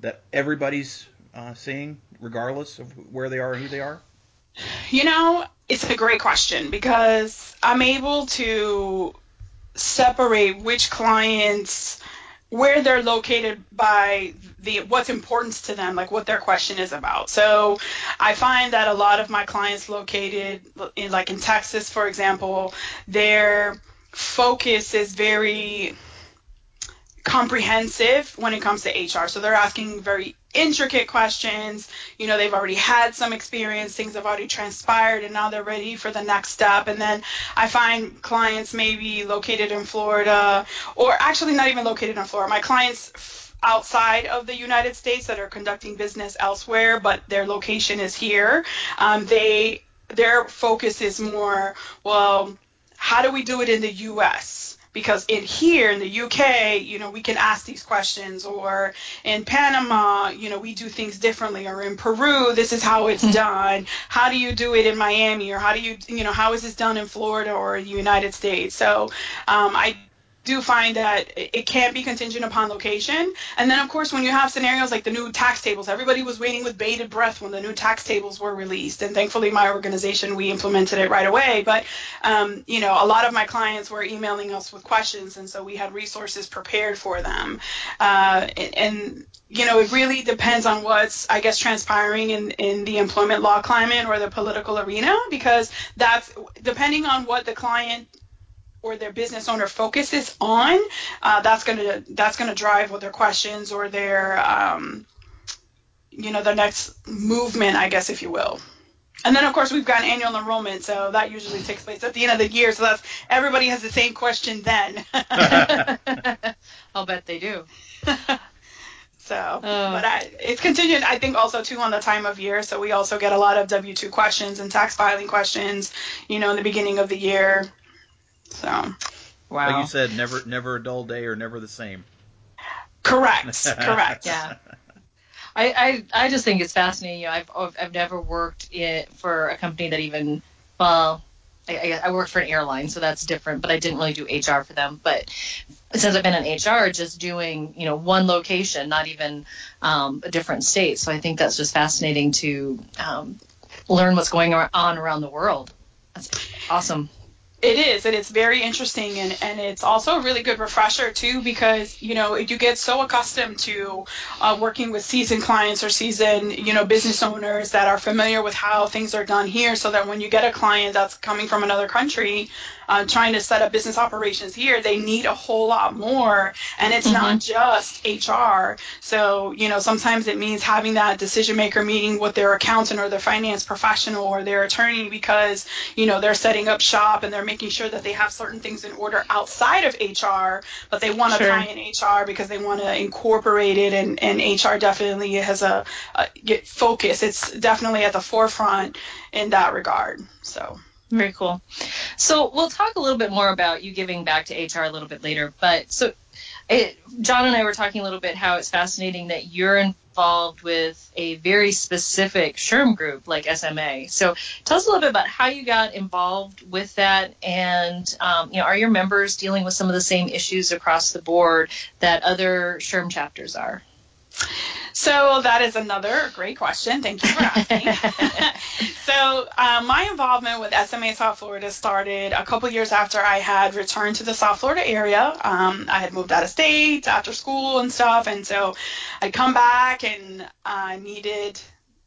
that 0.00 0.22
everybody's 0.32 1.06
uh, 1.34 1.54
seeing 1.54 2.00
regardless 2.20 2.80
of 2.80 2.92
where 3.12 3.28
they 3.28 3.38
are 3.38 3.52
and 3.52 3.62
who 3.62 3.68
they 3.68 3.80
are 3.80 4.02
you 4.90 5.04
know, 5.04 5.44
it's 5.68 5.88
a 5.88 5.96
great 5.96 6.20
question 6.20 6.70
because 6.70 7.54
I'm 7.62 7.82
able 7.82 8.26
to 8.26 9.14
separate 9.74 10.58
which 10.58 10.90
clients 10.90 12.00
where 12.50 12.82
they're 12.82 13.02
located 13.02 13.62
by 13.70 14.34
the 14.58 14.80
what's 14.80 15.08
important 15.08 15.54
to 15.54 15.74
them 15.74 15.94
like 15.94 16.10
what 16.10 16.26
their 16.26 16.38
question 16.38 16.78
is 16.78 16.92
about. 16.92 17.30
So 17.30 17.78
i 18.18 18.34
find 18.34 18.72
that 18.72 18.88
a 18.88 18.94
lot 18.94 19.20
of 19.20 19.30
my 19.30 19.44
clients 19.44 19.88
located 19.88 20.60
in 20.96 21.12
like 21.12 21.30
in 21.30 21.38
texas 21.38 21.88
for 21.88 22.08
example 22.08 22.74
their 23.06 23.80
focus 24.10 24.94
is 24.94 25.14
very 25.14 25.94
comprehensive 27.22 28.36
when 28.36 28.52
it 28.52 28.60
comes 28.60 28.82
to 28.82 28.90
hr 28.90 29.28
so 29.28 29.40
they're 29.40 29.54
asking 29.54 30.00
very 30.00 30.34
intricate 30.54 31.08
questions. 31.08 31.88
You 32.18 32.26
know, 32.26 32.36
they've 32.36 32.52
already 32.52 32.74
had 32.74 33.14
some 33.14 33.32
experience, 33.32 33.94
things 33.94 34.14
have 34.14 34.26
already 34.26 34.46
transpired, 34.46 35.24
and 35.24 35.32
now 35.32 35.50
they're 35.50 35.62
ready 35.62 35.96
for 35.96 36.10
the 36.10 36.22
next 36.22 36.50
step. 36.50 36.88
And 36.88 37.00
then 37.00 37.22
I 37.56 37.68
find 37.68 38.20
clients 38.22 38.74
maybe 38.74 39.24
located 39.24 39.72
in 39.72 39.84
Florida, 39.84 40.66
or 40.96 41.14
actually 41.18 41.54
not 41.54 41.68
even 41.68 41.84
located 41.84 42.16
in 42.16 42.24
Florida. 42.24 42.50
My 42.50 42.60
clients 42.60 43.12
outside 43.62 44.26
of 44.26 44.46
the 44.46 44.56
United 44.56 44.96
States 44.96 45.26
that 45.26 45.38
are 45.38 45.48
conducting 45.48 45.96
business 45.96 46.36
elsewhere, 46.40 46.98
but 46.98 47.20
their 47.28 47.46
location 47.46 48.00
is 48.00 48.14
here. 48.14 48.64
Um, 48.98 49.26
they 49.26 49.82
their 50.08 50.44
focus 50.44 51.00
is 51.02 51.20
more 51.20 51.74
well. 52.02 52.56
How 52.96 53.22
do 53.22 53.30
we 53.30 53.42
do 53.42 53.62
it 53.62 53.68
in 53.68 53.80
the 53.80 53.92
U.S.? 53.92 54.76
Because 54.92 55.24
in 55.26 55.42
here 55.42 55.90
in 55.90 56.00
the 56.00 56.20
UK, 56.22 56.82
you 56.82 56.98
know, 56.98 57.10
we 57.10 57.22
can 57.22 57.36
ask 57.36 57.64
these 57.64 57.82
questions, 57.82 58.44
or 58.44 58.94
in 59.24 59.44
Panama, 59.44 60.30
you 60.30 60.50
know, 60.50 60.58
we 60.58 60.74
do 60.74 60.88
things 60.88 61.18
differently, 61.18 61.66
or 61.66 61.82
in 61.82 61.96
Peru, 61.96 62.52
this 62.54 62.72
is 62.72 62.82
how 62.82 63.06
it's 63.06 63.24
hmm. 63.24 63.30
done. 63.30 63.86
How 64.08 64.30
do 64.30 64.38
you 64.38 64.52
do 64.52 64.74
it 64.74 64.86
in 64.86 64.98
Miami, 64.98 65.52
or 65.52 65.58
how 65.58 65.72
do 65.72 65.80
you, 65.80 65.96
you 66.08 66.24
know, 66.24 66.32
how 66.32 66.52
is 66.52 66.62
this 66.62 66.74
done 66.74 66.96
in 66.96 67.06
Florida 67.06 67.52
or 67.52 67.80
the 67.80 67.88
United 67.88 68.34
States? 68.34 68.74
So 68.74 69.04
um, 69.46 69.76
I 69.76 69.96
do 70.50 70.60
find 70.60 70.96
that 70.96 71.32
it 71.36 71.64
can't 71.74 71.94
be 71.94 72.02
contingent 72.02 72.44
upon 72.44 72.68
location. 72.68 73.22
And 73.58 73.70
then, 73.70 73.78
of 73.84 73.88
course, 73.88 74.12
when 74.12 74.24
you 74.26 74.32
have 74.38 74.50
scenarios 74.50 74.90
like 74.90 75.04
the 75.04 75.16
new 75.18 75.26
tax 75.32 75.62
tables, 75.62 75.88
everybody 75.88 76.22
was 76.22 76.38
waiting 76.44 76.62
with 76.64 76.76
bated 76.76 77.08
breath 77.10 77.40
when 77.42 77.52
the 77.52 77.60
new 77.60 77.72
tax 77.72 78.04
tables 78.04 78.38
were 78.38 78.54
released. 78.54 79.02
And 79.02 79.14
thankfully, 79.14 79.50
my 79.50 79.70
organization, 79.70 80.36
we 80.36 80.50
implemented 80.50 80.98
it 80.98 81.08
right 81.10 81.26
away. 81.26 81.62
But, 81.64 81.84
um, 82.22 82.64
you 82.66 82.80
know, 82.80 82.92
a 83.04 83.06
lot 83.06 83.24
of 83.26 83.32
my 83.32 83.46
clients 83.46 83.90
were 83.90 84.02
emailing 84.02 84.52
us 84.52 84.72
with 84.72 84.82
questions. 84.84 85.36
And 85.36 85.48
so 85.48 85.62
we 85.62 85.76
had 85.76 85.94
resources 85.94 86.46
prepared 86.46 86.98
for 86.98 87.22
them. 87.22 87.60
Uh, 87.98 88.48
and, 88.56 88.74
and 88.84 89.26
you 89.48 89.66
know, 89.66 89.80
it 89.80 89.90
really 89.92 90.22
depends 90.22 90.64
on 90.66 90.82
what's, 90.84 91.28
I 91.28 91.40
guess, 91.40 91.58
transpiring 91.58 92.30
in, 92.30 92.50
in 92.52 92.84
the 92.84 92.98
employment 92.98 93.42
law 93.42 93.62
climate 93.62 94.06
or 94.06 94.18
the 94.18 94.30
political 94.30 94.78
arena, 94.78 95.16
because 95.28 95.72
that's 95.96 96.32
depending 96.62 97.04
on 97.04 97.24
what 97.24 97.46
the 97.46 97.52
client 97.52 98.06
or 98.82 98.96
their 98.96 99.12
business 99.12 99.48
owner 99.48 99.66
focuses 99.66 100.34
on, 100.40 100.78
uh, 101.22 101.40
that's 101.40 101.64
gonna 101.64 102.02
that's 102.08 102.36
gonna 102.36 102.54
drive 102.54 102.90
what 102.90 103.00
their 103.00 103.10
questions 103.10 103.72
or 103.72 103.88
their 103.88 104.38
um, 104.38 105.06
you 106.10 106.30
know 106.30 106.42
the 106.42 106.54
next 106.54 107.06
movement, 107.06 107.76
I 107.76 107.88
guess, 107.88 108.10
if 108.10 108.22
you 108.22 108.30
will. 108.30 108.60
And 109.24 109.36
then 109.36 109.44
of 109.44 109.52
course 109.52 109.70
we've 109.70 109.84
got 109.84 110.02
annual 110.02 110.36
enrollment, 110.36 110.82
so 110.82 111.10
that 111.12 111.30
usually 111.30 111.62
takes 111.62 111.84
place 111.84 112.02
at 112.04 112.14
the 112.14 112.22
end 112.24 112.32
of 112.32 112.38
the 112.38 112.48
year. 112.48 112.72
So 112.72 112.84
that's 112.84 113.02
everybody 113.28 113.68
has 113.68 113.82
the 113.82 113.90
same 113.90 114.14
question 114.14 114.62
then. 114.62 115.04
I'll 116.94 117.06
bet 117.06 117.26
they 117.26 117.38
do. 117.38 117.64
So, 119.30 119.60
oh. 119.62 119.92
but 119.92 120.04
I, 120.04 120.28
it's 120.40 120.60
continued. 120.60 121.04
I 121.04 121.20
think 121.20 121.36
also 121.36 121.62
too 121.62 121.78
on 121.78 121.92
the 121.92 122.00
time 122.00 122.26
of 122.26 122.40
year. 122.40 122.64
So 122.64 122.80
we 122.80 122.90
also 122.90 123.16
get 123.16 123.32
a 123.32 123.38
lot 123.38 123.58
of 123.58 123.68
W 123.68 123.94
two 123.94 124.10
questions 124.10 124.58
and 124.58 124.72
tax 124.72 124.96
filing 124.96 125.28
questions. 125.28 125.92
You 126.28 126.40
know, 126.40 126.50
in 126.50 126.56
the 126.56 126.64
beginning 126.64 126.98
of 126.98 127.08
the 127.08 127.16
year. 127.16 127.70
So. 128.50 128.94
Wow. 129.48 129.66
Like 129.66 129.84
you 129.84 129.88
said, 129.88 130.16
never 130.16 130.42
never 130.46 130.76
a 130.76 130.82
dull 130.82 131.04
day 131.04 131.26
or 131.26 131.34
never 131.34 131.58
the 131.58 131.68
same. 131.68 132.04
Correct. 133.02 133.66
Correct. 133.80 134.26
yeah. 134.26 134.54
I, 135.56 136.04
I 136.14 136.24
I 136.26 136.28
just 136.30 136.44
think 136.44 136.60
it's 136.60 136.72
fascinating. 136.72 137.20
You 137.20 137.26
know, 137.26 137.32
I've 137.32 137.76
I've 137.80 137.92
never 137.92 138.20
worked 138.20 138.68
in, 138.72 139.06
for 139.16 139.48
a 139.48 139.56
company 139.56 139.90
that 139.90 140.00
even 140.00 140.42
well, 140.78 141.22
I, 141.68 142.00
I 142.04 142.12
worked 142.12 142.30
for 142.30 142.38
an 142.38 142.48
airline, 142.48 142.88
so 142.88 143.00
that's 143.00 143.26
different. 143.26 143.62
But 143.62 143.70
I 143.70 143.78
didn't 143.78 143.98
really 143.98 144.12
do 144.12 144.24
HR 144.24 144.62
for 144.62 144.72
them. 144.72 145.00
But 145.02 145.28
since 145.94 146.16
I've 146.16 146.22
been 146.22 146.44
in 146.44 146.54
HR, 146.54 146.90
just 146.90 147.20
doing 147.20 147.74
you 147.76 147.86
know 147.86 147.96
one 147.96 148.26
location, 148.26 148.88
not 148.88 149.08
even 149.08 149.44
um, 149.82 150.22
a 150.24 150.30
different 150.30 150.64
state. 150.64 150.98
So 150.98 151.10
I 151.10 151.20
think 151.20 151.38
that's 151.38 151.56
just 151.56 151.74
fascinating 151.74 152.32
to 152.32 152.78
um, 152.98 153.38
learn 153.88 154.14
what's 154.14 154.30
going 154.30 154.54
on 154.54 154.98
around 154.98 155.20
the 155.22 155.30
world. 155.30 155.72
That's 156.14 156.30
awesome. 156.70 157.08
It 157.62 157.78
is, 157.78 158.06
and 158.06 158.16
it's 158.16 158.30
very 158.30 158.62
interesting, 158.62 159.18
and, 159.18 159.36
and 159.42 159.60
it's 159.60 159.84
also 159.84 160.12
a 160.12 160.20
really 160.22 160.42
good 160.42 160.58
refresher 160.58 161.10
too, 161.10 161.42
because 161.42 162.00
you 162.00 162.14
know 162.14 162.36
you 162.36 162.56
get 162.56 162.78
so 162.78 163.02
accustomed 163.02 163.58
to 163.60 164.06
uh, 164.40 164.56
working 164.58 164.92
with 164.92 165.04
seasoned 165.04 165.42
clients 165.42 165.84
or 165.84 165.90
seasoned 165.90 166.56
you 166.56 166.72
know 166.72 166.86
business 166.86 167.22
owners 167.22 167.72
that 167.72 167.86
are 167.86 167.98
familiar 167.98 168.42
with 168.42 168.54
how 168.54 168.86
things 168.86 169.14
are 169.14 169.26
done 169.26 169.46
here, 169.46 169.76
so 169.76 169.90
that 169.90 170.08
when 170.08 170.22
you 170.22 170.30
get 170.30 170.44
a 170.44 170.52
client 170.52 170.94
that's 170.94 171.18
coming 171.18 171.48
from 171.48 171.62
another 171.62 171.86
country, 171.86 172.48
uh, 172.88 173.04
trying 173.04 173.34
to 173.34 173.40
set 173.40 173.60
up 173.60 173.72
business 173.72 173.98
operations 173.98 174.54
here, 174.54 174.80
they 174.80 174.98
need 174.98 175.26
a 175.26 175.34
whole 175.34 175.68
lot 175.68 175.94
more, 175.94 176.54
and 176.78 176.94
it's 176.94 177.06
mm-hmm. 177.06 177.22
not 177.22 177.40
just 177.40 178.06
HR. 178.06 178.78
So 179.00 179.52
you 179.52 179.68
know 179.68 179.80
sometimes 179.80 180.28
it 180.28 180.38
means 180.38 180.62
having 180.62 180.94
that 180.94 181.18
decision 181.18 181.56
maker 181.56 181.84
meeting 181.84 182.18
with 182.18 182.34
their 182.34 182.54
accountant 182.54 183.00
or 183.00 183.10
their 183.10 183.20
finance 183.20 183.64
professional 183.64 184.24
or 184.24 184.44
their 184.44 184.62
attorney 184.62 185.10
because 185.10 185.66
you 185.94 186.06
know 186.06 186.22
they're 186.22 186.32
setting 186.32 186.66
up 186.66 186.80
shop 186.80 187.22
and 187.22 187.30
they're 187.30 187.49
making 187.50 187.70
sure 187.70 187.88
that 187.88 188.04
they 188.04 188.12
have 188.12 188.32
certain 188.32 188.60
things 188.60 188.84
in 188.84 188.92
order 188.92 189.24
outside 189.28 189.84
of 189.84 189.94
HR, 190.00 190.64
but 190.88 191.00
they 191.00 191.10
want 191.10 191.32
to 191.32 191.38
sure. 191.38 191.48
tie 191.48 191.64
in 191.64 191.78
HR 191.78 192.24
because 192.24 192.48
they 192.48 192.58
want 192.58 192.80
to 192.80 192.96
incorporate 192.96 193.76
it, 193.76 193.92
and, 193.92 194.22
and 194.22 194.38
HR 194.38 194.78
definitely 194.78 195.34
has 195.34 195.62
a, 195.62 195.84
a 196.14 196.58
focus. 196.58 197.22
It's 197.22 197.50
definitely 197.52 198.04
at 198.04 198.12
the 198.12 198.20
forefront 198.20 198.98
in 199.32 199.50
that 199.50 199.72
regard. 199.72 200.20
So. 200.42 200.78
Very 201.10 201.32
cool. 201.32 201.60
So 202.16 202.52
we'll 202.54 202.70
talk 202.70 202.94
a 202.94 203.00
little 203.00 203.18
bit 203.18 203.32
more 203.32 203.48
about 203.48 203.82
you 203.82 203.92
giving 203.92 204.22
back 204.22 204.46
to 204.46 204.54
HR 204.54 204.84
a 204.84 204.90
little 204.90 205.08
bit 205.08 205.24
later. 205.24 205.52
But 205.60 205.90
so, 205.90 206.12
it, 206.68 206.96
Jon 207.20 207.46
and 207.46 207.56
I 207.56 207.64
were 207.64 207.72
talking 207.72 208.00
a 208.00 208.04
little 208.04 208.20
bit 208.20 208.36
how 208.36 208.58
it's 208.58 208.70
fascinating 208.70 209.28
that 209.28 209.52
you're 209.52 209.76
in 209.76 209.96
involved 210.10 210.62
with 210.62 211.10
a 211.16 211.36
very 211.36 211.72
specific 211.72 212.56
SHRM 212.56 212.96
group 212.96 213.28
like 213.28 213.44
SMA. 213.44 214.08
So 214.08 214.34
tell 214.64 214.76
us 214.76 214.86
a 214.86 214.88
little 214.88 215.00
bit 215.00 215.10
about 215.10 215.28
how 215.28 215.46
you 215.46 215.64
got 215.64 215.94
involved 215.94 216.68
with 216.68 216.94
that, 216.96 217.34
and 217.42 218.06
um, 218.20 218.50
you 218.52 218.58
know, 218.58 218.64
are 218.64 218.76
your 218.76 218.90
members 218.90 219.36
dealing 219.36 219.64
with 219.64 219.74
some 219.74 219.88
of 219.88 219.94
the 219.94 220.00
same 220.00 220.28
issues 220.28 220.72
across 220.72 221.12
the 221.12 221.22
board 221.22 221.70
that 222.00 222.22
other 222.24 222.78
SHRM 222.80 223.10
chapters 223.10 223.56
are? 223.56 223.82
So 225.00 225.40
that 225.40 225.62
is 225.62 225.76
another 225.76 226.30
great 226.34 226.58
question. 226.58 227.00
Thank 227.00 227.22
you 227.22 227.30
for 227.30 227.42
asking. 227.42 227.94
so 229.06 229.48
um, 229.56 229.86
my 229.86 230.06
involvement 230.10 230.60
with 230.60 230.74
SMA 230.74 231.14
South 231.14 231.38
Florida 231.38 231.70
started 231.70 232.32
a 232.32 232.44
couple 232.44 232.68
years 232.68 232.92
after 232.92 233.18
I 233.18 233.38
had 233.38 233.74
returned 233.74 234.16
to 234.16 234.24
the 234.24 234.34
South 234.34 234.60
Florida 234.60 234.86
area. 234.86 235.32
Um, 235.42 235.86
I 235.88 236.00
had 236.00 236.12
moved 236.12 236.32
out 236.32 236.42
of 236.42 236.50
state 236.50 237.08
after 237.08 237.32
school 237.32 237.78
and 237.78 237.90
stuff, 237.90 238.26
and 238.26 238.46
so 238.46 238.74
I'd 239.22 239.32
come 239.32 239.54
back 239.54 240.04
and 240.04 240.46
I 240.66 240.98
needed 240.98 241.58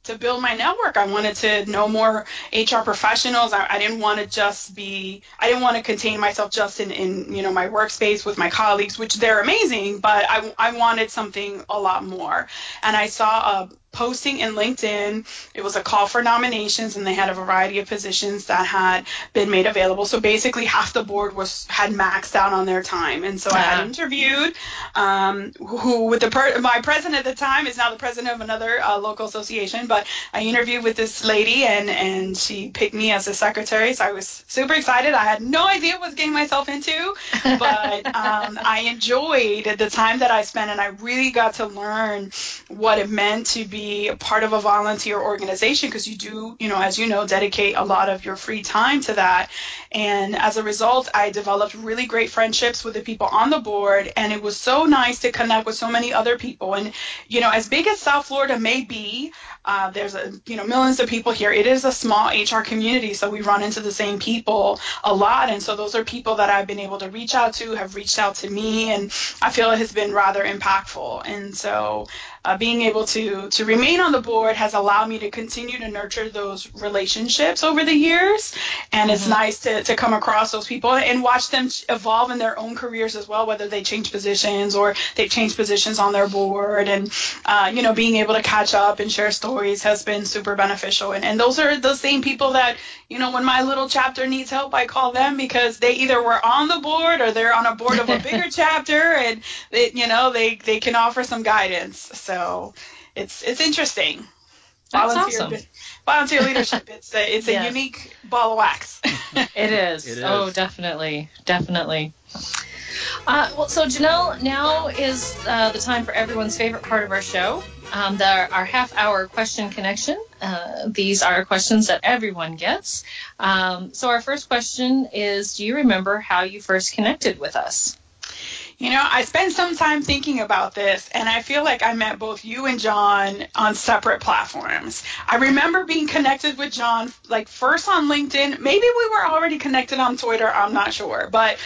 to 0.04 0.18
build 0.18 0.42
my 0.42 0.54
network. 0.56 0.98
I 0.98 1.06
wanted 1.06 1.36
to 1.38 1.66
know 1.72 1.88
more 1.88 2.26
HR 2.52 2.80
professionals. 2.84 3.54
I, 3.54 3.68
I 3.70 3.80
didn't 3.80 4.00
want 4.00 4.20
to 4.20 4.26
just 4.26 4.76
be, 4.76 5.22
I 5.40 5.48
didn't 5.48 5.62
want 5.62 5.78
to 5.78 5.84
contain 5.84 6.20
myself 6.20 6.52
just 6.52 6.80
in, 6.80 6.92
in, 6.92 7.34
you 7.34 7.42
know, 7.42 7.52
my 7.52 7.68
workspace 7.68 8.26
with 8.26 8.38
my 8.38 8.50
colleagues, 8.50 9.00
which 9.00 9.16
they're 9.16 9.40
amazing, 9.40 10.00
but 10.00 10.26
I, 10.30 10.54
I 10.58 10.78
wanted 10.78 11.10
something 11.10 11.64
a 11.70 11.80
lot 11.80 12.06
more. 12.06 12.48
And 12.82 12.96
I 12.96 13.08
saw 13.08 13.64
a 13.64 13.70
posting 13.94 14.40
in 14.40 14.56
LinkedIn. 14.56 15.26
It 15.54 15.64
was 15.64 15.78
a 15.78 15.82
call 15.82 16.08
for 16.08 16.22
nominations, 16.22 16.98
and 16.98 17.08
they 17.08 17.14
had 17.14 17.30
a 17.30 17.34
variety 17.34 17.80
of 17.80 17.88
positions 17.88 18.48
that 18.48 18.66
had 18.66 19.06
been 19.32 19.50
made 19.50 19.68
available. 19.68 20.06
So 20.06 20.20
basically, 20.20 20.66
half 20.66 20.92
the 20.92 21.04
board 21.04 21.36
was 21.36 21.66
had 21.70 21.92
maxed 21.92 22.36
out 22.36 22.52
on 22.52 22.66
their 22.66 22.84
time, 22.84 23.24
and 23.24 23.40
so 23.40 23.52
yeah. 23.52 23.58
I 23.58 23.62
had 23.62 23.86
interviewed 23.86 24.56
um, 24.96 25.54
who 25.60 26.08
with 26.08 26.22
the 26.22 26.30
per- 26.30 26.60
my 26.60 26.82
president 26.84 27.16
at 27.16 27.24
the 27.24 27.36
time 27.36 27.68
is 27.68 27.78
now 27.78 27.92
the 27.92 27.98
president 27.98 28.34
of 28.34 28.42
another 28.42 28.82
uh, 28.82 28.98
local 28.98 29.28
association, 29.28 29.88
but 29.88 30.06
I 30.34 30.42
interviewed 30.42 30.84
with 30.84 30.98
this 30.98 31.24
lady, 31.24 31.64
and 31.64 31.90
and 31.90 32.36
she 32.36 32.70
picked 32.70 32.96
me 32.96 33.12
as 33.12 33.28
a 33.28 33.34
secretary. 33.34 33.94
So 33.94 34.06
I 34.06 34.12
was 34.12 34.44
super 34.48 34.74
excited. 34.74 35.14
I 35.14 35.24
had 35.24 35.42
no 35.42 35.68
idea 35.68 35.94
what 35.94 36.04
I 36.04 36.08
was 36.08 36.16
getting 36.16 36.34
myself 36.34 36.68
into, 36.68 37.14
but 37.44 38.06
um, 38.16 38.60
I 38.62 38.86
enjoyed 38.88 39.66
the 39.78 39.90
time 39.90 40.20
that 40.20 40.32
I 40.32 40.42
spent, 40.42 40.72
and 40.72 40.82
I 40.82 40.88
really 40.88 41.30
got 41.30 41.56
to 41.56 41.68
learn 41.68 42.32
what 42.70 42.98
it 42.98 43.10
meant 43.10 43.48
to 43.48 43.66
be 43.66 43.83
part 44.20 44.44
of 44.44 44.54
a 44.54 44.60
volunteer 44.60 45.20
organization 45.20 45.90
because 45.90 46.08
you 46.08 46.18
do, 46.18 46.56
you 46.60 46.70
know, 46.70 46.82
as 46.82 46.98
you 46.98 47.08
know, 47.08 47.26
dedicate 47.26 47.76
a 47.76 47.84
lot 47.84 48.10
of 48.10 48.26
your 48.26 48.36
free 48.36 48.62
time 48.62 49.02
to 49.02 49.14
that. 49.14 49.50
And 49.92 50.36
as 50.36 50.58
a 50.58 50.64
result, 50.64 51.10
I 51.14 51.30
developed 51.30 51.76
really 51.76 52.06
great 52.06 52.30
friendships 52.30 52.84
with 52.84 52.96
the 52.96 53.02
people 53.02 53.28
on 53.28 53.50
the 53.50 53.60
board, 53.60 54.12
and 54.18 54.34
it 54.34 54.42
was 54.42 54.58
so 54.58 54.86
nice 54.86 55.20
to 55.20 55.32
connect 55.32 55.66
with 55.66 55.76
so 55.76 55.90
many 55.90 56.14
other 56.14 56.38
people. 56.38 56.74
And 56.74 56.94
you 57.28 57.42
know, 57.42 57.52
as 57.52 57.70
big 57.70 57.88
as 57.88 58.00
South 58.00 58.26
Florida 58.26 58.60
may 58.60 58.84
be, 58.84 59.32
uh, 59.66 59.92
there's 59.92 60.16
a 60.16 60.34
you 60.46 60.56
know 60.56 60.66
millions 60.66 61.00
of 61.00 61.08
people 61.08 61.32
here. 61.32 61.52
It 61.52 61.68
is 61.68 61.86
a 61.86 61.92
small 61.92 62.30
HR 62.30 62.62
community, 62.62 63.14
so 63.14 63.30
we 63.30 63.42
run 63.42 63.64
into 63.64 63.82
the 63.82 63.92
same 63.92 64.20
people 64.20 64.80
a 65.04 65.14
lot, 65.14 65.50
and 65.50 65.62
so 65.62 65.76
those 65.76 65.96
are 65.96 66.04
people 66.04 66.36
that 66.36 66.50
I've 66.50 66.68
been 66.68 66.80
able 66.80 66.98
to 67.00 67.10
reach 67.10 67.36
out 67.36 67.54
to, 67.56 67.72
have 67.76 67.96
reached 67.96 68.20
out 68.20 68.36
to 68.36 68.50
me, 68.50 68.92
and 68.92 69.12
I 69.42 69.52
feel 69.52 69.72
it 69.72 69.78
has 69.78 69.94
been 69.94 70.12
rather 70.12 70.44
impactful. 70.44 71.22
And 71.26 71.56
so 71.56 72.08
uh, 72.46 72.58
being 72.58 72.82
able 72.82 73.06
to 73.06 73.50
to 73.50 73.66
remain 73.66 74.02
on 74.02 74.12
the 74.12 74.22
board 74.22 74.56
has 74.56 74.74
allowed 74.74 75.08
me 75.08 75.20
to 75.20 75.30
continue 75.30 75.78
to 75.78 75.88
nurture 75.88 76.30
those 76.30 76.74
relationships 76.76 77.64
over 77.64 77.86
the 77.86 77.94
years, 77.94 78.56
and 78.92 79.10
it's 79.10 79.24
mm-hmm. 79.24 79.32
nice 79.32 79.60
to 79.62 79.84
to 79.84 79.96
come 79.96 80.14
across 80.14 80.52
those 80.52 80.68
people 80.68 80.94
and 80.94 81.24
watch 81.24 81.50
them 81.50 81.70
evolve 81.88 82.32
in 82.32 82.40
their 82.40 82.60
own 82.60 82.76
careers 82.76 83.16
as 83.16 83.28
well, 83.28 83.46
whether 83.46 83.68
they 83.68 83.82
change 83.82 84.12
positions 84.12 84.76
or 84.76 84.94
they 85.16 85.28
change 85.28 85.56
positions 85.56 86.00
on 86.00 86.12
their 86.12 86.28
board, 86.28 86.90
and 86.90 87.12
uh, 87.46 87.72
you 87.74 87.82
know 87.82 87.94
being 87.94 88.18
able 88.18 88.34
to 88.34 88.42
catch 88.42 88.74
up 88.74 89.00
and 89.00 89.12
share 89.12 89.32
stories 89.32 89.84
has 89.84 90.04
been 90.04 90.26
super 90.26 90.56
beneficial. 90.56 91.14
And 91.14 91.24
and 91.24 91.40
those 91.40 91.60
are 91.60 91.78
the 91.78 91.96
same 91.96 92.22
people 92.22 92.54
that 92.54 92.76
you 93.10 93.20
know 93.20 93.32
when 93.32 93.46
my 93.46 93.62
little 93.64 93.88
chapter 93.88 94.28
needs 94.28 94.50
help, 94.50 94.74
I 94.74 94.86
call 94.86 95.14
them 95.14 95.38
because 95.38 95.78
they 95.78 95.94
either 95.94 96.22
were 96.22 96.46
on 96.46 96.68
the 96.68 96.80
board 96.80 97.22
or 97.22 97.32
they're 97.32 97.56
on 97.56 97.66
a 97.66 97.76
board 97.76 98.00
of 98.00 98.10
a 98.10 98.20
bigger 98.30 98.50
chapter, 98.52 99.02
and 99.02 99.42
they, 99.72 99.92
you 99.94 100.08
know 100.08 100.34
they 100.34 100.56
they 100.56 100.82
can 100.82 100.96
offer 100.96 101.24
some 101.24 101.44
guidance. 101.44 102.12
So 102.14 102.33
so 102.34 102.74
it's 103.16 103.44
it's 103.44 103.62
interesting. 103.62 104.26
That's 104.92 105.14
volunteer 105.14 105.42
awesome. 105.42 105.60
volunteer 106.06 106.42
leadership. 106.42 106.90
It's 106.90 107.14
a 107.14 107.36
it's 107.36 107.48
a 107.48 107.66
unique 107.68 108.16
ball 108.24 108.54
of 108.54 108.58
wax. 108.58 109.02
it, 109.36 109.72
is. 109.72 110.08
it 110.08 110.18
is. 110.20 110.24
Oh, 110.24 110.50
definitely, 110.52 111.30
definitely. 111.46 112.14
Uh, 113.26 113.50
well, 113.58 113.70
so 113.70 113.86
Janelle, 113.86 114.42
now 114.42 114.88
is 114.88 115.36
uh, 115.48 115.72
the 115.72 115.80
time 115.80 116.06
for 116.06 116.12
everyone's 116.12 116.58
favorite 116.58 116.84
part 116.84 117.04
of 117.06 117.12
our 117.12 117.22
show, 117.22 117.64
um, 117.92 118.18
the, 118.18 118.26
our 118.26 118.66
half-hour 118.66 119.28
question 119.28 119.70
connection. 119.70 120.22
Uh, 120.42 120.88
these 120.88 121.24
are 121.24 121.46
questions 121.46 121.88
that 121.88 122.02
everyone 122.04 122.56
gets. 122.56 123.04
Um, 123.40 123.94
so 123.94 124.10
our 124.10 124.22
first 124.22 124.48
question 124.50 125.08
is: 125.14 125.56
Do 125.56 125.66
you 125.66 125.76
remember 125.76 126.20
how 126.20 126.44
you 126.44 126.62
first 126.62 126.94
connected 126.94 127.40
with 127.40 127.56
us? 127.56 127.98
You 128.78 128.90
know, 128.90 129.02
I 129.02 129.24
spent 129.24 129.54
some 129.54 129.76
time 129.76 130.02
thinking 130.02 130.40
about 130.40 130.76
this, 130.76 131.10
and 131.14 131.30
I 131.30 131.42
feel 131.42 131.64
like 131.64 131.84
I 131.84 131.94
met 131.94 132.20
both 132.20 132.44
you 132.44 132.66
and 132.66 132.80
Jon 132.80 133.46
on 133.56 133.76
separate 133.76 134.22
platforms. 134.22 135.04
I 135.28 135.38
remember 135.38 135.86
being 135.86 136.08
connected 136.08 136.58
with 136.58 136.74
Jon, 136.74 137.12
like 137.30 137.48
first 137.48 137.88
on 137.88 138.10
LinkedIn. 138.10 138.60
Maybe 138.60 138.86
we 138.98 139.10
were 139.10 139.26
already 139.26 139.58
connected 139.58 140.00
on 140.00 140.18
Twitter, 140.18 140.48
I'm 140.48 140.74
not 140.74 140.94
sure. 140.94 141.30
But 141.32 141.58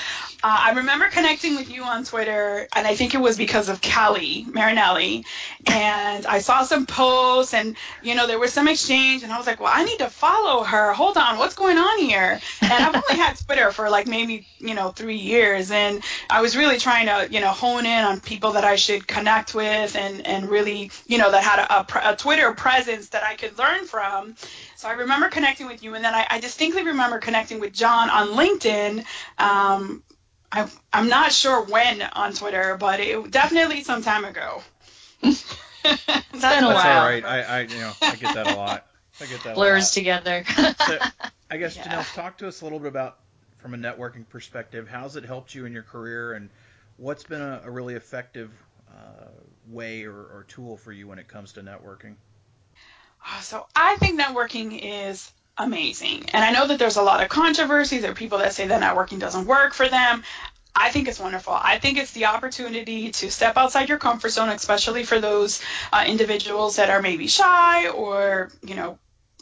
uh, 0.44 0.56
I 0.68 0.72
remember 0.74 1.08
connecting 1.10 1.56
with 1.56 1.72
you 1.72 1.84
on 1.84 2.04
Twitter, 2.04 2.68
and 2.76 2.86
I 2.86 2.96
think 2.96 3.16
it 3.16 3.18
was 3.18 3.38
because 3.38 3.70
of 3.70 3.82
Kelly 3.82 4.46
Marinelli. 4.48 5.26
And 5.66 6.26
I 6.28 6.40
saw 6.40 6.64
some 6.64 6.86
posts, 6.86 7.56
and 7.56 7.76
you 8.04 8.14
know 8.14 8.28
there 8.28 8.38
was 8.38 8.54
some 8.54 8.68
exchange, 8.68 9.24
and 9.24 9.32
I 9.32 9.38
was 9.38 9.48
like, 9.48 9.60
well, 9.60 9.72
I 9.74 9.84
need 9.84 9.98
to 9.98 10.10
follow 10.10 10.64
her. 10.64 10.94
Hold 10.94 11.18
on, 11.18 11.40
what's 11.40 11.56
going 11.56 11.80
on 11.80 12.00
here? 12.00 12.40
And 12.62 12.72
I've 12.72 12.96
only 12.96 13.22
had 13.22 13.36
Twitter 13.46 13.72
for 13.72 13.90
like 13.90 14.06
maybe 14.06 14.48
you 14.60 14.76
know 14.76 14.90
three 14.92 15.18
years, 15.18 15.72
and 15.72 16.04
I 16.30 16.42
was 16.42 16.56
really 16.56 16.78
trying 16.78 16.97
to 17.06 17.28
you 17.32 17.40
know 17.40 17.50
hone 17.52 17.86
in 17.86 18.04
on 18.04 18.20
people 18.20 18.54
that 18.54 18.64
I 18.66 18.76
should 18.76 19.08
connect 19.08 19.54
with, 19.56 19.96
and 19.96 20.26
and 20.26 20.50
really 20.50 20.92
you 21.06 21.18
know 21.20 21.32
that 21.32 21.44
had 21.44 21.60
a, 21.60 21.74
a, 22.10 22.14
a 22.14 22.16
Twitter 22.16 22.52
presence 22.54 23.10
that 23.10 23.24
I 23.24 23.36
could 23.36 23.58
learn 23.58 23.86
from. 23.86 24.36
So 24.76 24.88
I 24.90 24.94
remember 24.94 25.30
connecting 25.30 25.68
with 25.68 25.84
you, 25.84 25.96
and 25.96 26.04
then 26.04 26.14
I, 26.14 26.26
I 26.30 26.40
distinctly 26.40 26.84
remember 26.84 27.20
connecting 27.20 27.60
with 27.60 27.74
John 27.74 28.10
on 28.10 28.30
LinkedIn. 28.30 29.06
Um, 29.38 30.04
I, 30.52 30.68
I'm 30.94 31.10
not 31.10 31.32
sure 31.32 31.64
when 31.64 32.02
on 32.02 32.34
Twitter, 32.34 32.78
but 32.80 33.00
it 33.00 33.32
definitely 33.32 33.84
some 33.84 34.02
time 34.02 34.26
ago. 34.26 34.62
it's 35.22 35.44
been 35.84 35.94
a 36.04 36.42
That's 36.42 36.64
while. 36.64 37.02
all 37.02 37.08
right. 37.08 37.24
I, 37.26 37.42
I, 37.42 37.62
you 37.62 37.80
know, 37.80 37.92
I 38.02 38.16
get 38.16 38.34
that 38.34 38.48
a 38.48 38.56
lot. 38.56 38.86
I 39.20 39.26
get 39.26 39.44
that 39.44 39.56
Blurs 39.56 39.74
a 39.76 39.80
lot. 39.80 39.92
together. 39.92 40.46
So, 40.88 41.00
I 41.50 41.58
guess 41.58 41.76
Yeah. 41.76 41.84
Janelle, 41.84 42.16
talk 42.16 42.38
to 42.40 42.48
us 42.48 42.62
a 42.62 42.64
little 42.66 42.80
bit 42.80 42.88
about 42.90 43.18
from 43.60 43.74
a 43.74 43.78
networking 43.78 44.28
perspective. 44.30 44.88
How's 44.88 45.16
it 45.16 45.26
helped 45.26 45.54
you 45.56 45.66
in 45.66 45.74
your 45.74 45.84
career, 45.84 46.34
and 46.34 46.50
what's 46.98 47.24
been 47.24 47.42
a, 47.42 47.62
a 47.64 47.72
really 47.72 47.96
effective 47.96 48.52
uh, 48.90 49.28
way 49.70 50.04
or, 50.04 50.14
or 50.14 50.46
tool 50.48 50.78
for 50.78 50.92
you 50.92 51.08
when 51.08 51.20
it 51.20 51.28
comes 51.28 51.54
to 51.54 51.62
networking? 51.62 52.16
Oh, 53.26 53.40
So 53.42 53.66
I 53.76 53.96
think 53.98 54.20
networking 54.20 54.80
is 54.82 55.32
amazing. 55.58 56.30
And 56.34 56.44
I 56.44 56.52
know 56.52 56.68
that 56.68 56.80
there's 56.80 56.98
a 56.98 57.04
lot 57.04 57.24
of 57.24 57.30
controversy. 57.30 58.00
There 58.00 58.12
are 58.12 58.16
people 58.16 58.38
that 58.40 58.54
say 58.54 58.68
that 58.68 58.82
networking 58.82 59.20
doesn't 59.20 59.46
work 59.46 59.74
for 59.74 59.88
them. 59.90 60.24
I 60.76 60.92
think 60.92 61.08
it's 61.08 61.20
wonderful. 61.20 61.54
I 61.54 61.80
think 61.80 61.98
it's 61.98 62.12
the 62.12 62.26
opportunity 62.26 63.12
to 63.12 63.32
step 63.32 63.58
outside 63.58 63.90
your 63.90 63.98
comfort 63.98 64.30
zone, 64.30 64.50
especially 64.50 65.04
for 65.04 65.20
those 65.20 65.62
uh, 65.92 66.06
individuals 66.08 66.76
that 66.76 66.92
are 66.92 67.02
maybe 67.02 67.28
shy 67.28 67.90
or, 67.90 68.52
you 68.62 68.76
know, 68.76 69.00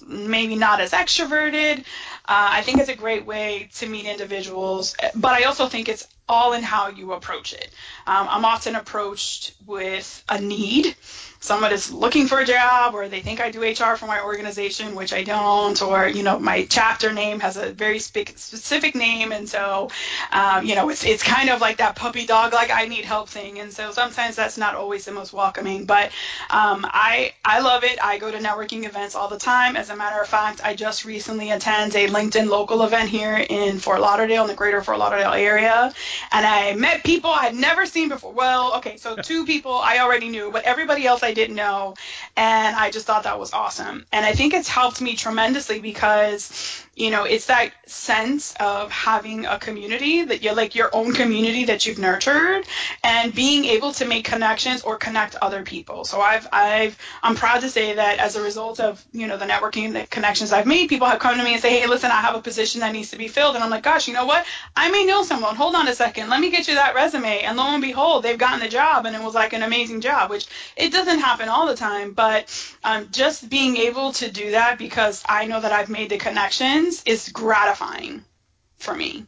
maybe 0.07 0.55
not 0.55 0.79
as 0.79 0.91
extroverted. 0.91 1.79
Uh, 1.79 1.83
I 2.27 2.61
think 2.61 2.79
it's 2.79 2.89
a 2.89 2.95
great 2.95 3.25
way 3.25 3.69
to 3.75 3.87
meet 3.87 4.05
individuals, 4.05 4.95
but 5.13 5.33
I 5.33 5.43
also 5.43 5.67
think 5.67 5.89
it's 5.89 6.07
all 6.27 6.53
in 6.53 6.63
how 6.63 6.89
you 6.89 7.13
approach 7.13 7.53
it. 7.53 7.69
Um, 8.07 8.27
I'm 8.29 8.45
often 8.45 8.75
approached 8.75 9.53
with 9.65 10.23
a 10.27 10.39
need. 10.39 10.95
Someone 11.39 11.71
is 11.71 11.91
looking 11.91 12.25
for 12.27 12.39
a 12.39 12.45
job, 12.45 12.95
or 12.95 13.07
they 13.07 13.21
think 13.21 13.39
I 13.39 13.51
do 13.51 13.61
HR 13.61 13.95
for 13.97 14.07
my 14.07 14.21
organization, 14.21 14.95
which 14.95 15.13
I 15.13 15.23
don't, 15.23 15.79
or 15.79 16.07
you 16.07 16.23
know 16.23 16.39
my 16.39 16.65
chapter 16.67 17.13
name 17.13 17.39
has 17.41 17.55
a 17.55 17.71
very 17.71 17.99
spe- 17.99 18.35
specific 18.35 18.95
name, 18.95 19.31
and 19.31 19.47
so 19.47 19.91
um, 20.31 20.65
you 20.65 20.73
know 20.73 20.89
it's 20.89 21.05
it's 21.05 21.21
kind 21.21 21.51
of 21.51 21.61
like 21.61 21.77
that 21.77 21.95
puppy 21.95 22.25
dog, 22.25 22.53
like 22.53 22.71
I 22.71 22.87
need 22.87 23.05
help 23.05 23.29
thing, 23.29 23.59
and 23.59 23.71
so 23.71 23.91
sometimes 23.91 24.35
that's 24.35 24.57
not 24.57 24.73
always 24.73 25.05
the 25.05 25.11
most 25.11 25.33
welcoming. 25.33 25.85
But 25.85 26.05
um, 26.49 26.83
I 26.89 27.33
I 27.43 27.59
love 27.59 27.83
it. 27.83 28.03
I 28.03 28.17
go 28.17 28.31
to 28.31 28.39
networking 28.39 28.85
events 28.85 29.13
all 29.13 29.27
the 29.27 29.37
time. 29.37 29.75
As 29.75 29.91
a 29.91 29.95
matter 29.95 30.19
of 30.19 30.27
fact, 30.27 30.61
I 30.63 30.73
just 30.73 31.05
recently 31.05 31.51
attended 31.51 31.95
a 31.95 32.11
LinkedIn 32.11 32.49
local 32.49 32.81
event 32.81 33.09
here 33.09 33.37
in 33.37 33.77
Fort 33.77 34.01
Lauderdale, 34.01 34.43
in 34.43 34.47
the 34.47 34.55
greater 34.55 34.81
Fort 34.81 34.97
Lauderdale 34.97 35.33
area, 35.33 35.93
and 36.31 36.45
I 36.45 36.73
met 36.75 37.03
people 37.03 37.29
I 37.29 37.45
had 37.45 37.55
never 37.55 37.85
seen 37.85 38.09
before. 38.09 38.33
Well, 38.33 38.75
okay, 38.77 38.97
so 38.97 39.15
two 39.15 39.45
people 39.45 39.73
I 39.73 39.99
already 39.99 40.29
knew, 40.29 40.51
but 40.51 40.63
everybody 40.63 41.05
else 41.05 41.23
I 41.23 41.33
didn't 41.33 41.55
know, 41.55 41.95
and 42.35 42.75
I 42.75 42.91
just 42.91 43.05
thought 43.05 43.23
that 43.23 43.39
was 43.39 43.53
awesome. 43.53 44.05
And 44.11 44.25
I 44.25 44.33
think 44.33 44.53
it's 44.53 44.67
helped 44.67 45.01
me 45.01 45.15
tremendously 45.15 45.79
because 45.79 46.85
you 46.95 47.09
know 47.11 47.25
it's 47.25 47.47
that 47.47 47.71
sense 47.87 48.53
of 48.59 48.91
having 48.91 49.45
a 49.45 49.59
community 49.59 50.23
that 50.23 50.41
you're 50.41 50.55
like 50.55 50.75
your 50.75 50.89
own 50.93 51.13
community 51.13 51.65
that 51.65 51.85
you've 51.85 51.99
nurtured 51.99 52.65
and 53.03 53.35
being 53.35 53.65
able 53.65 53.91
to 53.93 54.05
make 54.05 54.25
connections 54.25 54.81
or 54.81 54.97
connect 54.97 55.35
other 55.35 55.63
people. 55.63 56.05
So 56.05 56.21
i've 56.21 56.47
i've 56.51 56.97
i'm 57.21 57.35
proud 57.35 57.61
to 57.61 57.69
say 57.69 57.95
that 57.95 58.19
as 58.19 58.35
a 58.35 58.41
result 58.41 58.79
of 58.79 59.03
you 59.11 59.27
know 59.27 59.37
the 59.37 59.45
networking 59.45 59.93
the 59.93 60.07
connections 60.07 60.53
i've 60.53 60.65
made 60.65 60.87
people 60.87 61.07
have 61.07 61.19
come 61.19 61.37
to 61.37 61.43
me 61.43 61.53
and 61.53 61.61
say 61.61 61.79
hey 61.79 61.87
listen 61.87 62.11
i 62.11 62.21
have 62.21 62.35
a 62.35 62.41
position 62.41 62.81
that 62.81 62.93
needs 62.93 63.11
to 63.11 63.17
be 63.17 63.27
filled. 63.27 63.55
And 63.55 63.63
i'm 63.63 63.69
like 63.69 63.83
gosh 63.83 64.07
you 64.07 64.13
know 64.13 64.25
what? 64.25 64.45
I 64.75 64.89
may 64.89 65.05
know 65.05 65.23
someone. 65.23 65.55
Hold 65.55 65.75
on 65.75 65.87
a 65.87 65.93
second 65.93 66.04
let 66.29 66.39
me 66.39 66.51
get 66.51 66.67
you 66.67 66.75
that 66.75 66.95
resume 66.95 67.41
and 67.41 67.57
lo 67.57 67.63
and 67.63 67.81
behold 67.81 68.23
they've 68.23 68.37
gotten 68.37 68.59
the 68.59 68.69
job 68.69 69.05
and 69.05 69.15
it 69.15 69.21
was 69.21 69.33
like 69.33 69.53
an 69.53 69.63
amazing 69.63 70.01
job 70.01 70.29
which 70.29 70.45
it 70.77 70.91
doesn't 70.91 71.19
happen 71.19 71.49
all 71.49 71.67
the 71.67 71.75
time 71.75 72.13
but 72.13 72.49
um, 72.83 73.07
just 73.11 73.49
being 73.49 73.77
able 73.77 74.11
to 74.11 74.31
do 74.31 74.51
that 74.51 74.77
because 74.77 75.23
i 75.27 75.45
know 75.45 75.59
that 75.59 75.71
i've 75.71 75.89
made 75.89 76.09
the 76.09 76.17
connections 76.17 77.03
is 77.05 77.29
gratifying 77.29 78.23
for 78.85 78.95
me. 78.95 79.25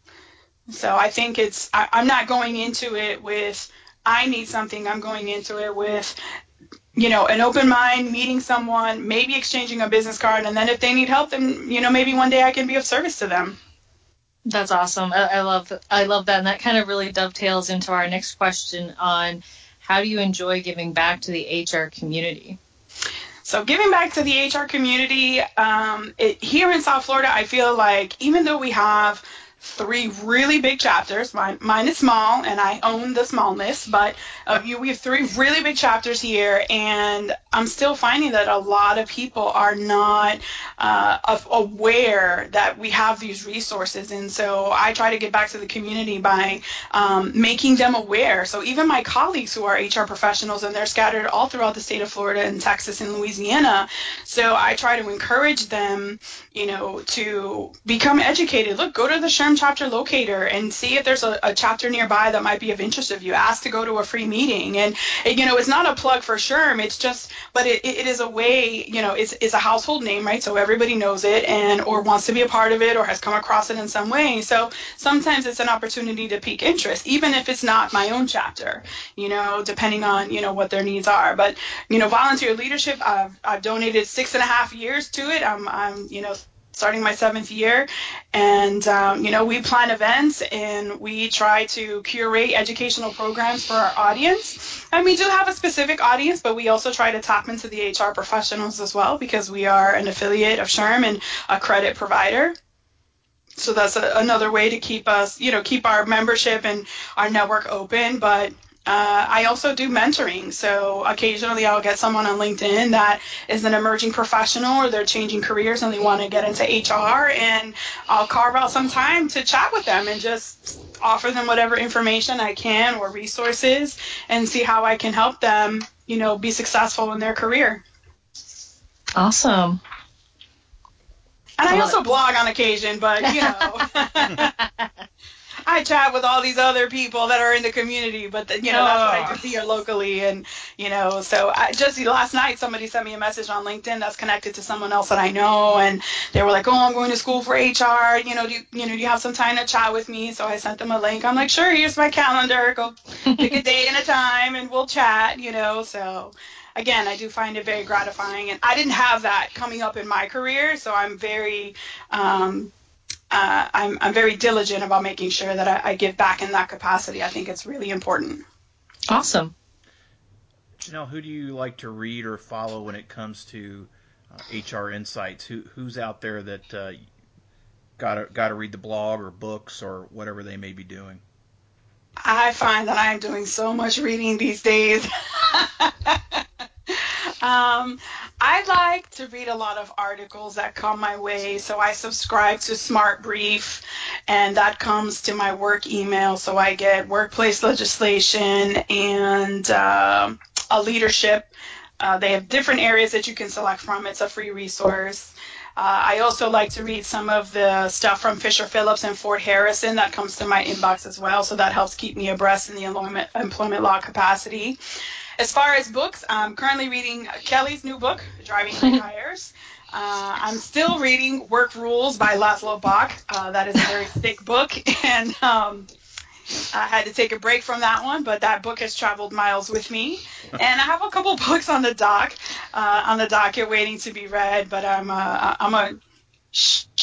So 0.69 0.95
I 0.95 1.09
think 1.09 1.39
it's, 1.39 1.69
I, 1.73 1.87
I'm 1.91 2.07
not 2.07 2.27
going 2.27 2.55
into 2.55 2.95
it 2.95 3.21
with, 3.21 3.71
I 4.05 4.27
need 4.27 4.47
something. 4.47 4.87
I'm 4.87 4.99
going 4.99 5.27
into 5.27 5.63
it 5.63 5.75
with, 5.75 6.15
you 6.93 7.09
know, 7.09 7.27
an 7.27 7.41
open 7.41 7.67
mind, 7.67 8.11
meeting 8.11 8.39
someone, 8.39 9.07
maybe 9.07 9.35
exchanging 9.35 9.81
a 9.81 9.89
business 9.89 10.17
card, 10.17 10.45
and 10.45 10.55
then 10.55 10.69
if 10.69 10.79
they 10.79 10.93
need 10.93 11.09
help, 11.09 11.29
then, 11.29 11.69
you 11.69 11.81
know, 11.81 11.91
maybe 11.91 12.13
one 12.13 12.29
day 12.29 12.43
I 12.43 12.51
can 12.51 12.67
be 12.67 12.75
of 12.75 12.83
service 12.83 13.19
to 13.19 13.27
them. 13.27 13.57
That's 14.49 14.71
awesome. 14.71 15.11
I, 15.11 15.27
I 15.27 15.41
love 15.41 15.71
I 15.91 16.05
love 16.05 16.27
that, 16.27 16.37
and 16.37 16.47
that 16.47 16.59
kind 16.59 16.77
of 16.77 16.87
really 16.87 17.11
dovetails 17.11 17.69
into 17.69 17.91
our 17.91 18.07
next 18.07 18.35
question 18.35 18.93
on 18.97 19.43
how 19.79 20.01
do 20.01 20.07
you 20.07 20.19
enjoy 20.19 20.61
giving 20.61 20.93
back 20.93 21.21
to 21.21 21.31
the 21.31 21.65
HR 21.69 21.89
community? 21.89 22.57
So 23.43 23.65
giving 23.65 23.91
back 23.91 24.13
to 24.13 24.23
the 24.23 24.47
HR 24.47 24.65
community, 24.65 25.41
um, 25.57 26.13
it, 26.17 26.41
here 26.43 26.71
in 26.71 26.81
South 26.81 27.05
Florida, 27.05 27.29
I 27.31 27.43
feel 27.43 27.75
like 27.75 28.13
even 28.21 28.45
though 28.45 28.57
we 28.57 28.71
have 28.71 29.23
three 29.59 30.07
really 30.23 30.61
big 30.61 30.79
chapters, 30.79 31.33
mine, 31.33 31.57
mine 31.61 31.87
is 31.87 31.97
small 31.97 32.43
and 32.43 32.59
I 32.59 32.79
own 32.83 33.13
the 33.13 33.25
smallness, 33.25 33.87
but 33.87 34.15
uh, 34.45 34.61
you, 34.63 34.79
we 34.79 34.89
have 34.89 34.99
three 34.99 35.27
really 35.35 35.63
big 35.63 35.77
chapters 35.77 36.21
here, 36.21 36.63
and 36.69 37.35
I'm 37.51 37.67
still 37.67 37.95
finding 37.95 38.31
that 38.31 38.47
a 38.47 38.57
lot 38.57 38.97
of 38.97 39.09
people 39.09 39.47
are 39.47 39.75
not 39.75 40.39
uh, 40.77 41.17
of, 41.23 41.47
aware 41.49 42.47
that 42.51 42.77
we 42.77 42.91
have 42.91 43.19
these 43.19 43.45
resources, 43.45 44.11
and 44.11 44.31
so 44.31 44.69
I 44.71 44.93
try 44.93 45.11
to 45.11 45.17
get 45.17 45.31
back 45.31 45.49
to 45.49 45.57
the 45.57 45.65
community 45.65 46.19
by 46.19 46.61
um, 46.91 47.39
making 47.39 47.77
them 47.77 47.95
aware. 47.95 48.45
So 48.45 48.63
even 48.63 48.87
my 48.87 49.03
colleagues 49.03 49.53
who 49.53 49.65
are 49.65 49.75
HR 49.75 50.05
professionals, 50.05 50.63
and 50.63 50.75
they're 50.75 50.85
scattered 50.85 51.25
all 51.25 51.47
throughout 51.47 51.73
the 51.73 51.81
state 51.81 52.01
of 52.01 52.09
Florida 52.09 52.43
and 52.43 52.61
Texas 52.61 53.01
and 53.01 53.13
Louisiana, 53.13 53.87
so 54.23 54.55
I 54.55 54.75
try 54.75 55.01
to 55.01 55.09
encourage 55.09 55.67
them, 55.69 56.19
you 56.53 56.67
know, 56.67 57.01
to 57.07 57.71
become 57.85 58.19
educated. 58.19 58.77
Look, 58.77 58.93
go 58.93 59.07
to 59.07 59.19
the 59.19 59.27
SHRM 59.27 59.57
chapter 59.57 59.87
locator 59.87 60.43
and 60.43 60.73
see 60.73 60.97
if 60.97 61.05
there's 61.05 61.23
a, 61.23 61.39
a 61.41 61.53
chapter 61.53 61.89
nearby 61.89 62.31
that 62.31 62.43
might 62.43 62.59
be 62.59 62.71
of 62.71 62.81
interest 62.81 63.11
of 63.11 63.23
you. 63.23 63.33
Ask 63.33 63.63
to 63.63 63.69
go 63.69 63.83
to 63.85 63.97
a 63.97 64.03
free 64.03 64.25
meeting, 64.27 64.77
and 64.77 64.95
you 65.25 65.45
know, 65.45 65.57
it's 65.57 65.67
not 65.67 65.87
a 65.87 65.99
plug 65.99 66.23
for 66.23 66.35
SHRM. 66.35 66.83
It's 66.83 66.97
just, 66.97 67.31
but 67.53 67.65
it, 67.65 67.83
it 67.85 68.07
is 68.07 68.19
a 68.19 68.29
way, 68.29 68.85
you 68.85 69.01
know, 69.01 69.13
it's, 69.13 69.33
it's 69.41 69.53
a 69.53 69.59
household 69.59 70.03
name, 70.03 70.25
right? 70.25 70.41
So 70.43 70.55
everybody 70.67 70.95
knows 70.95 71.23
it 71.23 71.45
and 71.45 71.79
or 71.79 72.01
wants 72.01 72.25
to 72.25 72.33
be 72.33 72.41
a 72.41 72.45
part 72.45 72.73
of 72.73 72.81
it 72.81 72.97
or 72.97 73.05
has 73.05 73.21
come 73.21 73.33
across 73.33 73.69
it 73.69 73.77
in 73.77 73.87
some 73.87 74.09
way. 74.09 74.41
So 74.41 74.69
sometimes 74.97 75.45
it's 75.45 75.61
an 75.61 75.69
opportunity 75.69 76.27
to 76.27 76.41
pique 76.41 76.61
interest, 76.61 77.07
even 77.07 77.33
if 77.33 77.47
it's 77.47 77.63
not 77.63 77.93
my 77.93 78.09
own 78.09 78.27
chapter, 78.27 78.83
you 79.15 79.29
know, 79.29 79.63
depending 79.63 80.03
on 80.03 80.29
you 80.29 80.41
know 80.41 80.51
what 80.51 80.69
their 80.69 80.83
needs 80.83 81.07
are. 81.07 81.37
But 81.37 81.55
you 81.87 81.99
know, 81.99 82.09
volunteer 82.09 82.53
leadership, 82.53 82.99
I've 83.01 83.39
I've 83.45 83.61
donated 83.61 84.07
six 84.07 84.35
and 84.35 84.43
a 84.43 84.45
half 84.45 84.75
years 84.75 85.09
to 85.11 85.21
it. 85.29 85.41
I'm 85.41 85.69
I'm 85.69 86.07
you 86.09 86.21
know 86.21 86.35
starting 86.77 87.01
my 87.01 87.15
seventh 87.15 87.51
year. 87.51 87.87
And, 88.33 88.87
um, 88.87 89.25
you 89.25 89.31
know, 89.31 89.45
we 89.45 89.61
plan 89.61 89.91
events 89.91 90.41
and 90.41 90.99
we 90.99 91.29
try 91.29 91.65
to 91.67 92.01
curate 92.03 92.53
educational 92.53 93.11
programs 93.11 93.65
for 93.65 93.73
our 93.73 93.93
audience. 93.97 94.85
And 94.91 95.03
we 95.03 95.15
do 95.15 95.23
have 95.23 95.47
a 95.47 95.53
specific 95.53 96.01
audience, 96.01 96.41
but 96.41 96.55
we 96.55 96.69
also 96.69 96.91
try 96.91 97.11
to 97.11 97.19
tap 97.19 97.49
into 97.49 97.67
the 97.67 97.89
HR 97.89 98.13
professionals 98.13 98.79
as 98.79 98.93
well 98.93 99.17
because 99.17 99.49
we 99.49 99.65
are 99.65 99.93
an 99.93 100.07
affiliate 100.07 100.59
of 100.59 100.67
SHRM 100.67 101.03
and 101.03 101.21
a 101.49 101.59
credit 101.59 101.97
provider. 101.97 102.53
So 103.55 103.73
that's 103.73 103.95
a, 103.95 104.13
another 104.15 104.51
way 104.51 104.69
to 104.69 104.79
keep 104.79 105.07
us, 105.07 105.41
you 105.41 105.51
know, 105.51 105.63
keep 105.63 105.85
our 105.85 106.05
membership 106.05 106.63
and 106.63 106.85
our 107.17 107.29
network 107.29 107.71
open. 107.71 108.19
But 108.19 108.53
uh, 108.87 109.25
I 109.29 109.45
also 109.45 109.75
do 109.75 109.89
mentoring. 109.89 110.53
So 110.53 111.03
occasionally 111.05 111.65
I'll 111.65 111.81
get 111.81 111.99
someone 111.99 112.25
on 112.25 112.39
LinkedIn 112.39 112.91
that 112.91 113.19
is 113.49 113.65
an 113.65 113.73
emerging 113.73 114.13
professional 114.13 114.85
or 114.85 114.89
they're 114.89 115.05
changing 115.05 115.41
careers 115.41 115.83
and 115.83 115.93
they 115.93 115.99
want 115.99 116.21
to 116.21 116.29
get 116.29 116.45
into 116.45 116.63
HR, 116.63 117.29
and 117.29 117.73
I'll 118.07 118.27
carve 118.27 118.55
out 118.55 118.71
some 118.71 118.89
time 118.89 119.27
to 119.29 119.43
chat 119.43 119.71
with 119.73 119.83
them 119.83 120.07
and 120.07 120.21
just 120.21 120.79
offer 121.01 121.31
them 121.31 121.47
whatever 121.47 121.75
information 121.75 122.39
I 122.39 122.53
can 122.53 122.95
or 122.95 123.11
resources 123.11 123.97
and 124.29 124.47
see 124.47 124.63
how 124.63 124.85
I 124.85 124.95
can 124.95 125.11
help 125.11 125.41
them, 125.41 125.81
you 126.05 126.17
know, 126.17 126.37
be 126.37 126.51
successful 126.51 127.11
in 127.11 127.19
their 127.19 127.33
career. 127.33 127.83
Awesome. 129.15 129.81
And 131.59 131.67
I 131.67 131.79
also 131.79 132.03
blog 132.03 132.35
on 132.35 132.47
occasion, 132.47 132.99
but 132.99 133.21
you 133.33 133.41
know. 133.41 134.49
I 135.69 135.83
chat 135.83 136.13
with 136.13 136.23
all 136.23 136.41
these 136.41 136.57
other 136.57 136.89
people 136.89 137.27
that 137.27 137.41
are 137.41 137.53
in 137.53 137.61
the 137.61 137.71
community, 137.71 138.27
but 138.27 138.49
you 138.63 138.71
know 138.71 138.85
that's 138.85 139.27
what 139.27 139.37
I 139.37 139.41
do 139.41 139.47
here 139.47 139.63
locally, 139.63 140.21
and 140.23 140.45
you 140.77 140.89
know, 140.89 141.19
so 141.21 141.51
I, 141.53 141.73
just 141.73 141.99
last 141.99 142.33
night 142.33 142.57
somebody 142.57 142.87
sent 142.87 143.03
me 143.03 143.13
a 143.13 143.17
message 143.17 143.49
on 143.49 143.65
LinkedIn 143.65 143.99
that's 143.99 144.15
connected 144.15 144.55
to 144.55 144.61
someone 144.61 144.93
else 144.93 145.09
that 145.09 145.19
I 145.19 145.29
know, 145.29 145.77
and 145.77 146.01
they 146.31 146.41
were 146.41 146.51
like, 146.51 146.69
"Oh, 146.69 146.87
I'm 146.87 146.93
going 146.93 147.11
to 147.11 147.17
school 147.17 147.41
for 147.41 147.53
HR. 147.53 148.17
You 148.17 148.33
know, 148.33 148.47
do 148.47 148.53
you, 148.53 148.61
you 148.71 148.85
know, 148.85 148.93
do 148.93 148.97
you 148.97 149.07
have 149.07 149.19
some 149.19 149.33
time 149.33 149.57
to 149.57 149.65
chat 149.65 149.91
with 149.91 150.07
me?" 150.07 150.31
So 150.31 150.45
I 150.45 150.55
sent 150.55 150.79
them 150.79 150.91
a 150.91 150.99
link. 150.99 151.25
I'm 151.25 151.35
like, 151.35 151.49
"Sure, 151.49 151.69
here's 151.75 151.97
my 151.97 152.09
calendar. 152.09 152.73
Go 152.73 152.93
pick 153.25 153.53
a 153.53 153.61
date 153.61 153.87
and 153.89 153.97
a 153.97 154.03
time, 154.03 154.55
and 154.55 154.71
we'll 154.71 154.87
chat." 154.87 155.37
You 155.37 155.51
know, 155.51 155.83
so 155.83 156.31
again, 156.77 157.09
I 157.09 157.17
do 157.17 157.27
find 157.27 157.57
it 157.57 157.65
very 157.65 157.83
gratifying, 157.83 158.51
and 158.51 158.59
I 158.63 158.73
didn't 158.75 158.93
have 158.93 159.23
that 159.23 159.49
coming 159.53 159.81
up 159.81 159.97
in 159.97 160.07
my 160.07 160.27
career, 160.27 160.77
so 160.77 160.93
I'm 160.93 161.17
very 161.17 161.75
um, 162.09 162.71
uh, 163.29 163.67
I'm, 163.73 163.97
I'm 164.01 164.13
very 164.13 164.35
diligent 164.35 164.83
about 164.83 165.03
making 165.03 165.29
sure 165.29 165.53
that 165.53 165.67
I, 165.67 165.91
I 165.91 165.95
give 165.95 166.15
back 166.17 166.41
in 166.41 166.51
that 166.51 166.69
capacity. 166.69 167.23
I 167.23 167.27
think 167.27 167.49
it's 167.49 167.65
really 167.65 167.89
important. 167.89 168.45
Awesome. 169.09 169.55
Janelle, 170.79 171.09
who 171.09 171.21
do 171.21 171.27
you 171.27 171.55
like 171.55 171.77
to 171.77 171.89
read 171.89 172.25
or 172.25 172.37
follow 172.37 172.83
when 172.83 172.95
it 172.95 173.09
comes 173.09 173.45
to 173.45 173.87
uh, 174.31 174.77
HR 174.77 174.91
insights? 174.91 175.45
Who 175.45 175.63
who's 175.75 175.97
out 175.97 176.21
there 176.21 176.41
that 176.43 176.73
uh, 176.73 176.91
got 177.97 178.33
got 178.33 178.49
to 178.49 178.53
read 178.53 178.71
the 178.71 178.77
blog 178.77 179.19
or 179.19 179.31
books 179.31 179.81
or 179.81 180.07
whatever 180.11 180.43
they 180.43 180.55
may 180.55 180.73
be 180.73 180.83
doing? 180.83 181.19
I 182.15 182.53
find 182.53 182.87
that 182.87 182.97
I 182.97 183.13
am 183.13 183.19
doing 183.19 183.45
so 183.45 183.73
much 183.73 183.97
reading 183.97 184.37
these 184.37 184.61
days. 184.61 185.07
Um, 187.41 187.99
I 188.39 188.63
like 188.65 189.09
to 189.11 189.27
read 189.27 189.47
a 189.47 189.55
lot 189.55 189.77
of 189.77 189.91
articles 189.97 190.55
that 190.55 190.75
come 190.75 190.99
my 190.99 191.17
way. 191.17 191.57
So 191.57 191.79
I 191.79 191.93
subscribe 191.93 192.59
to 192.61 192.73
SmartBrief, 192.73 193.81
and 194.27 194.57
that 194.57 194.77
comes 194.77 195.23
to 195.23 195.33
my 195.33 195.55
work 195.55 195.87
email. 195.87 196.37
So 196.37 196.55
I 196.57 196.75
get 196.75 197.07
workplace 197.07 197.63
legislation 197.63 198.77
and 198.89 199.69
uh, 199.71 200.35
a 200.69 200.81
leadership. 200.83 201.51
Uh, 201.99 202.19
they 202.19 202.33
have 202.33 202.47
different 202.47 202.81
areas 202.81 203.13
that 203.13 203.27
you 203.27 203.33
can 203.33 203.49
select 203.49 203.81
from. 203.81 204.05
It's 204.05 204.21
a 204.21 204.29
free 204.29 204.51
resource. 204.51 205.33
Uh, 205.75 206.01
I 206.05 206.19
also 206.19 206.49
like 206.49 206.71
to 206.71 206.83
read 206.83 207.05
some 207.05 207.29
of 207.29 207.51
the 207.53 207.89
stuff 207.89 208.21
from 208.21 208.37
Fisher 208.37 208.65
Phillips 208.65 209.03
and 209.03 209.15
FordHarrison 209.15 209.95
that 209.95 210.11
comes 210.11 210.37
to 210.37 210.47
my 210.47 210.63
inbox 210.63 211.07
as 211.07 211.19
well. 211.19 211.43
So 211.43 211.55
that 211.55 211.71
helps 211.71 211.95
keep 211.95 212.15
me 212.15 212.29
abreast 212.29 212.69
in 212.69 212.75
the 212.75 212.83
employment, 212.83 213.29
employment 213.35 213.81
law 213.81 213.99
capacity. 213.99 214.77
As 215.39 215.51
far 215.51 215.75
as 215.75 215.87
books, 215.87 216.25
I'm 216.27 216.55
currently 216.55 216.89
reading 216.89 217.27
Kelly's 217.43 217.83
new 217.83 217.99
book, 217.99 218.23
Driving 218.43 218.73
Great 218.79 219.01
Hires. 219.01 219.53
Uh, 219.93 220.37
I'm 220.41 220.57
still 220.57 220.97
reading 220.97 221.47
Work 221.47 221.75
Rules 221.75 222.17
by 222.17 222.35
Laszlo 222.37 222.81
Bock. 222.81 223.13
Uh, 223.29 223.51
that 223.51 223.67
is 223.67 223.75
a 223.75 223.87
very 223.87 224.05
thick 224.21 224.43
book, 224.43 224.71
and 225.05 225.35
um, 225.43 225.85
I 226.73 226.87
had 226.87 227.05
to 227.05 227.13
take 227.13 227.33
a 227.33 227.39
break 227.39 227.61
from 227.61 227.81
that 227.81 228.03
one, 228.03 228.23
but 228.23 228.41
that 228.41 228.63
book 228.63 228.79
has 228.79 228.95
traveled 228.95 229.31
miles 229.31 229.69
with 229.69 229.91
me. 229.91 230.19
And 230.53 230.81
I 230.81 230.85
have 230.85 231.03
a 231.03 231.09
couple 231.09 231.35
books 231.35 231.67
on 231.67 231.81
the 231.81 231.93
dock, 231.93 232.33
uh, 232.73 233.03
on 233.05 233.17
the 233.17 233.27
docket, 233.27 233.69
waiting 233.69 233.99
to 233.99 234.13
be 234.13 234.27
read. 234.27 234.69
But 234.69 234.85
I'm 234.85 235.09
a, 235.09 235.57
I'm 235.59 235.73
a 235.73 235.93